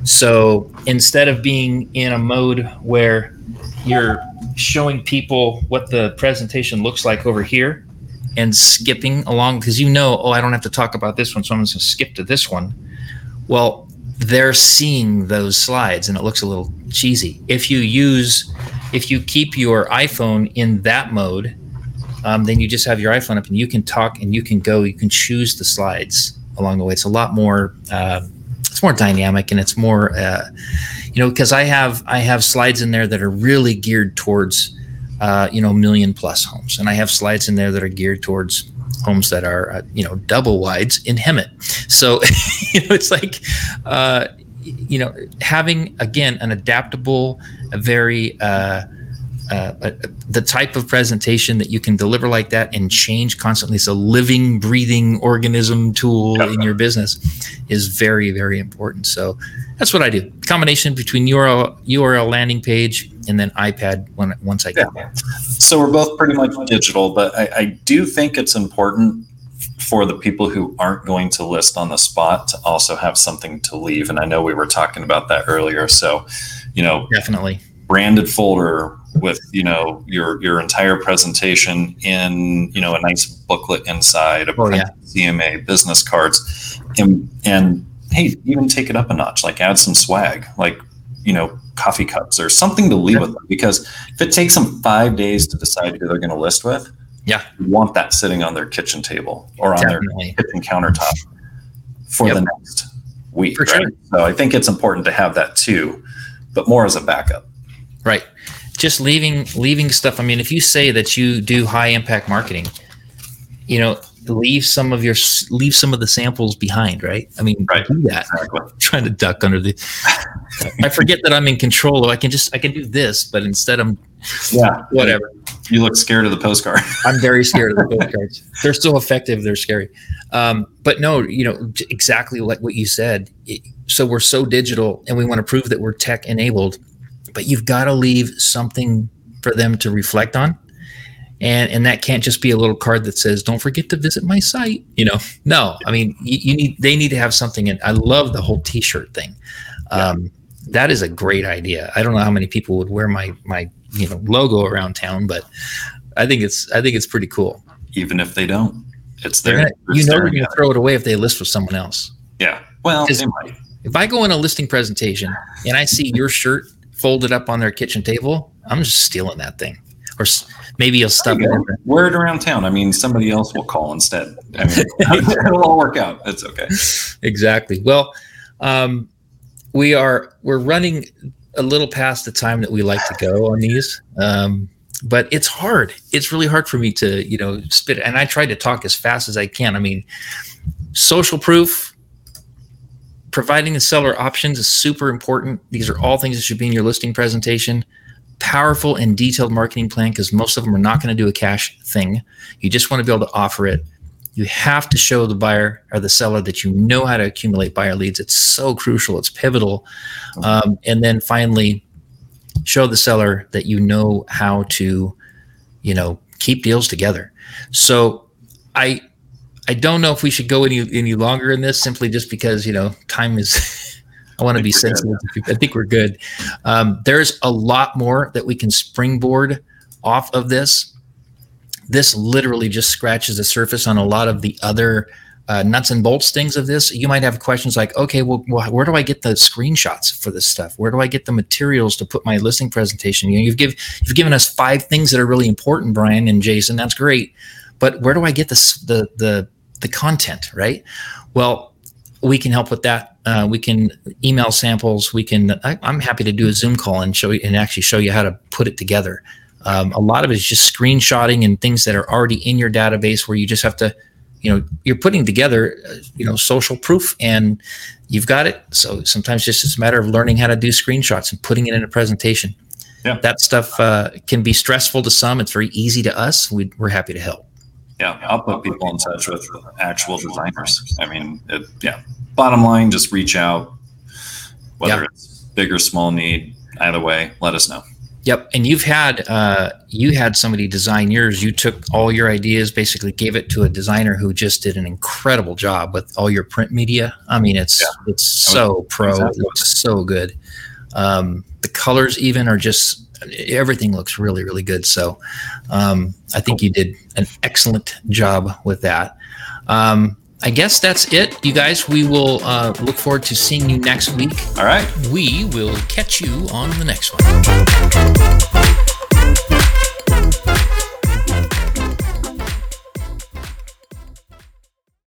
So 0.05 0.71
instead 0.87 1.29
of 1.29 1.43
being 1.43 1.89
in 1.95 2.13
a 2.13 2.19
mode 2.19 2.67
where 2.83 3.37
you're 3.85 4.23
showing 4.57 5.03
people 5.03 5.61
what 5.69 5.91
the 5.91 6.11
presentation 6.17 6.83
looks 6.83 7.05
like 7.05 7.27
over 7.27 7.43
here 7.43 7.87
and 8.37 8.55
skipping 8.57 9.23
along 9.25 9.61
because 9.61 9.81
you 9.81 9.89
know, 9.89 10.19
oh, 10.21 10.31
I 10.31 10.41
don't 10.41 10.53
have 10.53 10.63
to 10.63 10.71
talk 10.71 10.95
about 10.95 11.17
this 11.17 11.35
one, 11.35 11.45
so 11.45 11.55
I'm 11.55 11.65
just 11.65 11.75
to 11.75 11.81
skip 11.81 12.15
to 12.15 12.25
this 12.25 12.51
one. 12.51 12.75
Well, 13.49 13.89
they're 14.19 14.55
seeing 14.55 15.27
those 15.27 15.57
slides 15.57 16.09
and 16.09 16.17
it 16.17 16.23
looks 16.23 16.43
a 16.43 16.47
little 16.47 16.73
cheesy. 16.91 17.43
If 17.49 17.71
you 17.71 17.79
use, 17.79 18.53
if 18.93 19.11
you 19.11 19.21
keep 19.21 19.57
your 19.57 19.87
iPhone 19.87 20.53
in 20.55 20.83
that 20.83 21.13
mode, 21.13 21.57
um, 22.25 22.45
then 22.45 22.61
you 22.61 22.69
just 22.69 22.87
have 22.87 23.01
your 23.01 23.13
iPhone 23.13 23.39
up 23.39 23.47
and 23.47 23.57
you 23.57 23.67
can 23.67 23.83
talk 23.83 24.21
and 24.21 24.35
you 24.35 24.43
can 24.43 24.61
go, 24.61 24.83
you 24.83 24.95
can 24.95 25.09
choose 25.09 25.57
the 25.57 25.65
slides 25.65 26.39
along 26.59 26.79
the 26.79 26.85
way. 26.85 26.93
It's 26.93 27.05
a 27.05 27.09
lot 27.09 27.35
more. 27.35 27.75
Uh, 27.91 28.23
it's 28.79 28.83
more 28.85 28.93
dynamic 28.93 29.51
and 29.51 29.59
it's 29.59 29.77
more 29.77 30.17
uh, 30.17 30.45
you 31.13 31.21
know 31.21 31.29
because 31.29 31.51
i 31.51 31.65
have 31.65 32.01
i 32.07 32.19
have 32.19 32.45
slides 32.45 32.81
in 32.81 32.93
there 32.93 33.09
that 33.09 33.21
are 33.21 33.31
really 33.31 33.75
geared 33.75 34.17
towards 34.17 34.79
uh, 35.21 35.49
you 35.51 35.61
know 35.61 35.73
million 35.73 36.15
plus 36.15 36.45
homes 36.45 36.79
and 36.79 36.89
i 36.89 36.93
have 36.93 37.11
slides 37.11 37.49
in 37.49 37.57
there 37.57 37.73
that 37.73 37.83
are 37.83 37.89
geared 37.89 38.23
towards 38.23 38.71
homes 39.05 39.31
that 39.31 39.45
are 39.45 39.71
uh, 39.71 39.83
you 39.93 40.05
know 40.05 40.17
double 40.17 40.61
wides 40.61 41.03
in 41.05 41.17
hemet. 41.17 41.51
So 41.91 42.15
you 42.73 42.89
know 42.89 42.95
it's 42.95 43.11
like 43.11 43.41
uh, 43.85 44.29
you 44.63 44.99
know 44.99 45.15
having 45.41 45.97
again 46.01 46.39
an 46.41 46.51
adaptable 46.53 47.41
a 47.73 47.79
very 47.79 48.41
uh, 48.41 48.85
uh, 49.51 49.75
uh, 49.83 49.91
the 50.29 50.43
type 50.43 50.77
of 50.77 50.87
presentation 50.87 51.59
that 51.59 51.71
you 51.71 51.81
can 51.81 51.97
deliver 51.97 52.29
like 52.29 52.51
that 52.51 52.75
and 52.75 52.91
change 52.91 53.39
constantly. 53.39 53.77
It's 53.77 53.87
a 53.87 53.95
living, 53.95 54.61
breathing 54.61 55.19
organism 55.21 55.95
tool 55.95 56.41
in 56.41 56.61
your 56.61 56.75
business 56.75 57.19
is 57.69 57.89
very, 57.89 58.31
very 58.31 58.59
important. 58.59 59.07
So 59.07 59.39
that's 59.79 59.93
what 59.93 60.03
I 60.03 60.11
do. 60.11 60.31
Combination 60.47 60.95
between 60.95 61.27
URL, 61.27 61.81
URL 61.87 62.29
landing 62.29 62.61
page 62.61 63.11
and 63.29 63.39
then 63.39 63.51
iPad 63.51 64.09
when 64.17 64.35
once 64.43 64.67
I 64.67 64.73
get 64.73 64.93
there. 64.95 65.13
So 65.15 65.79
we're 65.79 65.93
both 65.93 66.19
pretty 66.19 66.35
much 66.35 66.53
digital, 66.67 67.11
but 67.11 67.35
I, 67.37 67.49
I 67.57 67.65
do 67.85 68.05
think 68.05 68.37
it's 68.37 68.55
important 68.55 69.25
for 69.79 70.05
the 70.05 70.17
people 70.17 70.51
who 70.51 70.77
aren't 70.79 71.05
going 71.07 71.31
to 71.31 71.47
list 71.47 71.77
on 71.77 71.89
the 71.89 71.97
spot 71.97 72.49
to 72.49 72.59
also 72.65 72.97
have 72.97 73.17
something 73.17 73.61
to 73.61 73.77
leave. 73.77 74.11
And 74.11 74.19
I 74.19 74.25
know 74.25 74.43
we 74.43 74.55
were 74.55 74.67
talking 74.67 75.03
about 75.03 75.29
that 75.29 75.45
earlier. 75.47 75.89
So, 75.89 76.27
you 76.75 76.83
know, 76.83 77.09
definitely 77.13 77.61
branded 77.87 78.29
folder 78.29 78.98
with 79.21 79.41
you 79.53 79.63
know 79.63 80.05
your 80.07 80.43
your 80.43 80.61
entire 80.61 80.97
presentation 80.97 81.97
in 82.03 82.71
you 82.73 82.81
know 82.81 82.95
a 82.95 83.01
nice 83.01 83.27
booklet 83.27 83.87
inside 83.87 84.49
a 84.49 84.55
oh, 84.59 84.71
yeah. 84.71 84.91
CMA 85.05 85.65
business 85.67 86.03
cards 86.03 86.81
and 86.99 87.29
and 87.45 87.87
hey 88.11 88.35
even 88.45 88.69
take 88.69 88.91
it 88.91 88.97
up 88.97 89.11
a 89.11 89.15
notch 89.15 89.45
like 89.45 89.61
add 89.61 89.79
some 89.79 89.95
swag 89.95 90.47
like 90.57 90.81
you 91.25 91.33
know 91.33 91.59
coffee 91.77 92.05
cups 92.05 92.41
or 92.41 92.49
something 92.49 92.89
to 92.91 92.97
leave 92.97 93.17
yeah. 93.17 93.21
with 93.21 93.35
them 93.35 93.45
because 93.49 93.81
if 94.13 94.21
it 94.21 94.33
takes 94.33 94.55
them 94.55 94.81
five 94.83 95.17
days 95.17 95.47
to 95.47 95.57
decide 95.57 95.97
who 95.97 96.09
they're 96.09 96.19
going 96.19 96.31
to 96.31 96.37
list 96.37 96.65
with 96.65 96.91
yeah 97.25 97.43
you 97.59 97.67
want 97.67 97.95
that 97.95 98.13
sitting 98.13 98.43
on 98.43 98.55
their 98.55 98.67
kitchen 98.67 99.03
table 99.03 99.51
or 99.59 99.75
on 99.75 99.83
Definitely. 99.83 100.35
their 100.37 100.45
kitchen 100.45 100.63
countertop 100.63 101.15
for 102.09 102.27
yep. 102.27 102.37
the 102.37 102.41
next 102.41 102.87
week 103.33 103.57
for 103.57 103.65
right? 103.65 103.83
sure. 103.83 103.91
so 104.05 104.25
I 104.25 104.33
think 104.33 104.55
it's 104.55 104.69
important 104.69 105.05
to 105.07 105.13
have 105.13 105.35
that 105.35 105.57
too 105.57 106.03
but 106.55 106.69
more 106.69 106.85
as 106.85 106.97
a 106.97 107.01
backup 107.01 107.47
right 108.05 108.25
just 108.79 109.01
leaving 109.01 109.47
leaving 109.55 109.91
stuff. 109.91 110.19
I 110.19 110.23
mean, 110.23 110.41
if 110.41 110.51
you 110.51 110.61
say 110.61 110.91
that 110.93 111.17
you 111.17 111.41
do 111.41 111.67
high 111.67 111.89
impact 111.89 112.29
marketing, 112.29 112.67
you 113.67 113.79
know, 113.79 114.01
leave 114.27 114.65
some 114.65 114.93
of 114.93 115.05
your 115.05 115.15
leave 115.51 115.75
some 115.75 115.93
of 115.93 116.01
the 116.01 116.07
samples 116.07 116.55
behind, 116.57 117.03
right? 117.03 117.29
I 117.39 117.43
mean, 117.43 117.67
right. 117.71 117.87
do 117.87 118.01
that. 118.03 118.27
Exactly. 118.33 118.61
trying 118.79 119.05
to 119.05 119.11
duck 119.11 119.45
under 119.45 119.61
the. 119.61 119.75
I 120.83 120.89
forget 120.89 121.21
that 121.25 121.33
I'm 121.33 121.47
in 121.49 121.57
control. 121.57 122.09
I 122.11 122.17
can 122.17 122.31
just 122.31 122.55
I 122.55 122.59
can 122.59 122.73
do 122.73 122.85
this, 122.85 123.25
but 123.25 123.43
instead 123.43 123.81
I'm. 123.81 123.99
Yeah. 124.51 124.85
Whatever. 124.91 125.31
You 125.71 125.83
look 125.83 125.97
scared 125.97 126.25
of 126.25 126.31
the 126.31 126.39
postcard. 126.39 126.81
I'm 127.05 127.21
very 127.21 127.45
scared 127.45 127.73
of 127.73 127.79
the 127.79 127.97
postcards. 127.97 128.43
They're 128.63 128.75
still 128.75 128.97
effective. 128.97 129.43
They're 129.43 129.57
scary. 129.57 129.91
Um, 130.33 130.67
but 130.83 131.01
no, 131.01 131.21
you 131.21 131.45
know 131.45 131.73
exactly 131.91 132.41
like 132.41 132.61
what 132.61 132.75
you 132.75 132.87
said. 132.87 133.31
So 133.87 134.07
we're 134.07 134.21
so 134.21 134.45
digital, 134.45 135.05
and 135.09 135.17
we 135.17 135.25
want 135.25 135.39
to 135.39 135.43
prove 135.43 135.69
that 135.69 135.81
we're 135.81 135.93
tech 135.93 136.27
enabled 136.27 136.79
but 137.35 137.47
you've 137.47 137.65
got 137.65 137.85
to 137.85 137.93
leave 137.93 138.31
something 138.39 139.09
for 139.43 139.53
them 139.53 139.77
to 139.79 139.91
reflect 139.91 140.37
on. 140.37 140.59
And 141.41 141.71
and 141.71 141.87
that 141.87 142.03
can't 142.03 142.23
just 142.23 142.43
be 142.43 142.51
a 142.51 142.57
little 142.57 142.75
card 142.75 143.05
that 143.05 143.17
says 143.17 143.45
don't 143.45 143.61
forget 143.61 143.89
to 143.91 143.97
visit 143.97 144.25
my 144.25 144.41
site 144.41 144.85
you 144.97 145.05
know? 145.05 145.19
No 145.45 145.79
i 145.87 145.93
mean 145.93 146.17
you, 146.21 146.39
you 146.39 146.57
need 146.57 146.77
they 146.81 146.97
need 146.97 147.11
to 147.11 147.17
have 147.17 147.33
something 147.33 147.69
and 147.69 147.79
i 147.85 147.93
love 147.93 148.33
the 148.33 148.43
whole 148.43 148.61
t-shirt 148.63 149.15
thing. 149.15 149.37
Um, 149.93 150.33
that 150.71 150.91
is 150.91 151.01
a 151.01 151.09
great 151.09 151.45
idea. 151.45 151.93
I 151.95 152.03
don't 152.03 152.13
know 152.13 152.19
how 152.19 152.31
many 152.33 152.49
people 152.49 152.77
would 152.79 152.91
wear 152.91 153.07
my 153.07 153.35
my 153.45 153.71
you 153.93 154.09
know 154.09 154.21
logo 154.25 154.65
around 154.65 154.97
town 154.97 155.27
but 155.29 155.45
i 156.17 156.27
think 156.27 156.43
it's 156.43 156.71
i 156.73 156.83
think 156.83 156.97
it's 156.97 157.07
pretty 157.07 157.29
cool. 157.29 157.63
Even 157.93 158.19
if 158.19 158.35
they 158.35 158.47
don't 158.47 158.85
it's 159.19 159.41
there. 159.41 159.59
gonna, 159.59 159.71
you 159.95 160.05
know 160.07 160.15
they're 160.15 160.31
going 160.31 160.45
to 160.45 160.51
throw 160.57 160.73
it 160.73 160.77
away 160.77 160.97
if 160.97 161.05
they 161.05 161.15
list 161.15 161.39
with 161.39 161.49
someone 161.49 161.77
else. 161.77 162.11
Yeah. 162.41 162.65
Well 162.85 163.07
if 163.85 163.95
i 163.95 164.07
go 164.07 164.25
in 164.25 164.33
a 164.33 164.37
listing 164.37 164.67
presentation 164.67 165.35
and 165.65 165.77
i 165.77 165.85
see 165.85 166.11
your 166.15 166.29
shirt 166.29 166.67
folded 166.99 167.33
up 167.33 167.49
on 167.49 167.61
their 167.61 167.71
kitchen 167.71 168.03
table, 168.03 168.53
I'm 168.67 168.83
just 168.83 169.03
stealing 169.03 169.39
that 169.39 169.59
thing. 169.59 169.79
Or 170.19 170.27
maybe 170.79 170.99
you'll 170.99 171.11
stuff 171.11 171.39
you 171.39 171.53
it. 171.53 171.79
Wear 171.85 172.07
it 172.07 172.15
around 172.15 172.41
town. 172.41 172.65
I 172.65 172.71
mean, 172.71 172.93
somebody 172.93 173.31
else 173.31 173.55
will 173.55 173.65
call 173.65 173.93
instead. 173.93 174.37
I 174.59 174.65
mean, 174.65 174.85
it'll 175.47 175.63
all 175.63 175.79
work 175.79 175.97
out. 175.97 176.21
It's 176.27 176.45
okay. 176.45 176.69
Exactly. 177.23 177.81
Well, 177.81 178.13
um, 178.61 179.09
we 179.73 179.95
are 179.95 180.35
we're 180.43 180.59
running 180.59 181.05
a 181.57 181.63
little 181.63 181.89
past 181.89 182.25
the 182.25 182.33
time 182.33 182.61
that 182.61 182.71
we 182.71 182.83
like 182.83 183.05
to 183.07 183.15
go 183.19 183.53
on 183.53 183.59
these. 183.61 184.01
Um, 184.17 184.69
but 185.05 185.29
it's 185.31 185.47
hard. 185.47 185.95
It's 186.13 186.33
really 186.33 186.47
hard 186.47 186.69
for 186.69 186.79
me 186.79 186.93
to, 186.95 187.27
you 187.29 187.39
know, 187.39 187.61
spit. 187.71 187.99
And 187.99 188.19
I 188.19 188.25
try 188.25 188.47
to 188.47 188.57
talk 188.57 188.85
as 188.85 188.95
fast 188.95 189.29
as 189.29 189.37
I 189.37 189.47
can. 189.47 189.77
I 189.77 189.79
mean, 189.79 190.05
social 190.93 191.39
proof, 191.39 191.95
providing 193.31 193.75
the 193.75 193.81
seller 193.81 194.19
options 194.21 194.59
is 194.59 194.67
super 194.67 195.09
important. 195.09 195.61
These 195.71 195.89
are 195.89 195.99
all 195.99 196.19
things 196.19 196.37
that 196.37 196.43
should 196.43 196.59
be 196.59 196.67
in 196.67 196.73
your 196.73 196.83
listing 196.83 197.15
presentation. 197.15 197.85
Powerful 198.39 198.97
and 198.97 199.17
detailed 199.17 199.53
marketing 199.53 199.89
plan 199.89 200.11
because 200.11 200.33
most 200.33 200.57
of 200.57 200.65
them 200.65 200.75
are 200.75 200.79
not 200.79 201.03
going 201.03 201.15
to 201.15 201.23
do 201.23 201.29
a 201.29 201.33
cash 201.33 201.79
thing. 201.85 202.23
You 202.61 202.71
just 202.71 202.91
want 202.91 203.01
to 203.01 203.05
be 203.05 203.13
able 203.13 203.27
to 203.27 203.33
offer 203.35 203.67
it. 203.67 203.85
You 204.35 204.45
have 204.45 204.89
to 204.91 204.97
show 204.97 205.27
the 205.27 205.35
buyer 205.35 205.83
or 205.93 205.99
the 205.99 206.09
seller 206.09 206.41
that 206.43 206.63
you 206.63 206.71
know 206.71 207.05
how 207.05 207.17
to 207.17 207.25
accumulate 207.25 207.75
buyer 207.75 207.97
leads. 207.97 208.21
It's 208.21 208.37
so 208.37 208.75
crucial. 208.77 209.19
It's 209.19 209.31
pivotal. 209.31 209.85
Um, 210.45 210.79
and 210.85 211.03
then 211.03 211.21
finally, 211.21 211.85
show 212.63 212.87
the 212.87 212.97
seller 212.97 213.49
that 213.51 213.67
you 213.67 213.81
know 213.81 214.25
how 214.29 214.65
to 214.71 215.17
you 215.83 215.95
know, 215.95 216.19
keep 216.39 216.63
deals 216.63 216.89
together. 216.89 217.33
So 217.71 218.29
I 218.75 219.01
I 219.69 219.75
don't 219.75 220.01
know 220.01 220.13
if 220.13 220.23
we 220.23 220.31
should 220.31 220.49
go 220.49 220.65
any 220.65 220.81
any 220.81 221.15
longer 221.15 221.53
in 221.53 221.61
this 221.61 221.81
simply 221.81 222.09
just 222.09 222.31
because 222.31 222.67
you 222.67 222.73
know 222.73 222.95
time 223.07 223.39
is. 223.39 223.85
I 224.41 224.45
want 224.45 224.57
to 224.57 224.63
be 224.63 224.71
sensitive. 224.71 225.17
I 225.47 225.55
think 225.55 225.75
we're 225.75 225.83
good. 225.83 226.17
Um, 226.65 227.01
there's 227.05 227.41
a 227.43 227.51
lot 227.51 227.97
more 227.97 228.31
that 228.35 228.47
we 228.47 228.55
can 228.55 228.71
springboard 228.71 229.65
off 230.05 230.33
of 230.33 230.49
this. 230.49 230.95
This 231.89 232.15
literally 232.15 232.69
just 232.69 232.91
scratches 232.91 233.37
the 233.37 233.43
surface 233.43 233.89
on 233.89 233.97
a 233.97 234.05
lot 234.05 234.29
of 234.29 234.43
the 234.43 234.57
other 234.63 235.09
uh, 235.49 235.65
nuts 235.65 235.91
and 235.91 236.05
bolts 236.05 236.31
things 236.31 236.57
of 236.57 236.69
this. 236.69 236.93
You 236.93 237.09
might 237.09 237.23
have 237.23 237.41
questions 237.41 237.77
like, 237.77 237.97
okay, 237.97 238.23
well, 238.23 238.45
where 238.71 238.85
do 238.85 238.95
I 238.95 239.03
get 239.03 239.23
the 239.23 239.31
screenshots 239.31 240.17
for 240.17 240.31
this 240.31 240.47
stuff? 240.47 240.75
Where 240.79 240.93
do 240.93 241.01
I 241.01 241.09
get 241.09 241.25
the 241.25 241.33
materials 241.33 241.97
to 241.97 242.07
put 242.07 242.25
my 242.25 242.37
listing 242.37 242.71
presentation? 242.71 243.31
You 243.31 243.39
know, 243.39 243.45
you've 243.45 243.57
give 243.57 243.75
you've 244.05 244.15
given 244.15 244.33
us 244.33 244.49
five 244.49 244.85
things 244.85 245.11
that 245.11 245.19
are 245.19 245.27
really 245.27 245.49
important, 245.49 245.95
Bryan 245.95 246.29
and 246.29 246.43
Jason. 246.43 246.77
That's 246.77 246.95
great, 246.95 247.35
but 247.81 248.03
where 248.03 248.15
do 248.15 248.25
I 248.25 248.31
get 248.31 248.51
this 248.51 248.79
the 248.83 249.09
the 249.17 249.49
the 249.81 249.89
content? 249.89 250.53
Right? 250.55 250.85
Well, 251.35 251.75
we 252.23 252.39
can 252.39 252.53
help 252.53 252.71
with 252.71 252.83
that. 252.83 253.17
Uh, 253.27 253.47
we 253.49 253.59
can 253.59 253.91
email 254.25 254.51
samples. 254.51 255.13
We 255.13 255.25
can. 255.25 255.53
I, 255.65 255.79
am 255.83 256.01
happy 256.01 256.25
to 256.25 256.33
do 256.33 256.49
a 256.49 256.53
Zoom 256.53 256.77
call 256.77 257.03
and 257.03 257.17
show 257.17 257.31
you 257.31 257.41
and 257.45 257.57
actually 257.57 257.83
show 257.83 257.99
you 257.99 258.13
how 258.13 258.23
to 258.23 258.33
put 258.51 258.67
it 258.67 258.77
together. 258.77 259.23
Um, 259.65 259.93
a 259.93 260.01
lot 260.01 260.25
of 260.25 260.31
it 260.31 260.35
is 260.35 260.47
just 260.47 260.75
screenshotting 260.75 261.45
and 261.45 261.61
things 261.61 261.85
that 261.85 261.95
are 261.95 262.09
already 262.11 262.37
in 262.49 262.59
your 262.59 262.71
database 262.71 263.27
where 263.27 263.37
you 263.37 263.47
just 263.47 263.63
have 263.63 263.77
to 263.77 263.95
you 264.41 264.51
know 264.51 264.65
you're 264.85 264.97
putting 264.97 265.25
together 265.25 265.77
uh, 265.89 265.95
you 266.17 266.25
know 266.25 266.37
social 266.37 266.77
proof 266.77 267.17
and 267.21 267.61
you've 268.09 268.27
got 268.27 268.47
it 268.47 268.63
so 268.71 269.03
sometimes 269.03 269.45
just 269.45 269.65
it's 269.65 269.77
a 269.77 269.81
matter 269.81 269.99
of 269.99 270.07
learning 270.07 270.37
how 270.37 270.47
to 270.47 270.57
do 270.57 270.69
screenshots 270.69 271.33
and 271.33 271.43
putting 271.43 271.67
it 271.67 271.75
in 271.75 271.83
a 271.83 271.89
presentation 271.89 272.55
yeah 273.05 273.19
that 273.21 273.41
stuff 273.41 273.79
uh, 273.81 274.11
can 274.27 274.43
be 274.43 274.53
stressful 274.53 275.03
to 275.03 275.11
some 275.11 275.41
it's 275.41 275.53
very 275.53 275.69
easy 275.69 276.03
to 276.03 276.17
us 276.17 276.51
we, 276.51 276.71
are 276.81 276.89
happy 276.89 277.13
to 277.13 277.21
help 277.21 277.48
yeah 278.01 278.19
i'll 278.25 278.43
put 278.43 278.63
people 278.63 278.89
in 278.91 278.97
touch 278.97 279.29
with 279.29 279.49
actual 279.81 280.19
designers 280.19 280.97
i 281.01 281.07
mean 281.07 281.41
it, 281.49 281.67
yeah 281.81 282.03
bottom 282.35 282.63
line 282.63 282.91
just 282.91 283.13
reach 283.13 283.37
out 283.37 283.75
whether 284.79 285.03
yeah. 285.03 285.07
it's 285.13 285.45
big 285.55 285.73
or 285.73 285.79
small 285.79 286.11
need 286.11 286.55
either 286.81 287.01
way 287.01 287.33
let 287.41 287.55
us 287.55 287.69
know 287.69 287.83
Yep, 288.29 288.51
and 288.53 288.67
you've 288.67 288.83
had 288.83 289.27
uh, 289.29 289.71
you 289.89 290.13
had 290.13 290.37
somebody 290.37 290.69
design 290.69 291.11
yours. 291.11 291.43
You 291.43 291.51
took 291.51 291.83
all 291.95 292.13
your 292.13 292.31
ideas, 292.31 292.71
basically 292.71 293.11
gave 293.11 293.35
it 293.35 293.49
to 293.51 293.63
a 293.63 293.71
designer 293.71 294.17
who 294.17 294.35
just 294.35 294.63
did 294.63 294.77
an 294.77 294.87
incredible 294.87 295.55
job 295.55 295.95
with 295.95 296.13
all 296.19 296.29
your 296.29 296.45
print 296.45 296.71
media. 296.71 297.15
I 297.29 297.41
mean, 297.41 297.57
it's 297.57 297.81
yeah. 297.81 297.87
it's 298.13 298.27
so 298.27 298.83
pro, 298.91 299.13
exactly. 299.13 299.39
it 299.39 299.45
looks 299.45 299.81
so 299.81 300.05
good. 300.05 300.39
Um, 300.95 301.43
the 301.61 301.69
colors 301.69 302.19
even 302.19 302.49
are 302.49 302.57
just 302.57 303.05
everything 303.49 303.93
looks 303.93 304.19
really 304.19 304.45
really 304.45 304.63
good. 304.63 304.87
So 304.87 305.19
um, 305.71 306.15
I 306.35 306.41
think 306.41 306.63
you 306.63 306.71
did 306.71 306.97
an 307.17 307.27
excellent 307.43 307.97
job 308.09 308.51
with 308.65 308.81
that. 308.83 309.17
Um, 309.67 310.17
I 310.41 310.51
guess 310.51 310.79
that's 310.79 311.13
it, 311.13 311.45
you 311.45 311.53
guys. 311.53 311.89
We 311.89 312.07
will 312.07 312.43
uh, 312.45 312.73
look 312.81 312.95
forward 312.95 313.25
to 313.25 313.35
seeing 313.35 313.69
you 313.69 313.79
next 313.79 314.11
week. 314.11 314.33
All 314.57 314.65
right. 314.65 314.89
We 315.09 315.47
will 315.47 315.75
catch 315.89 316.21
you 316.21 316.47
on 316.53 316.71
the 316.79 316.85
next 316.85 317.13
one. 317.13 318.58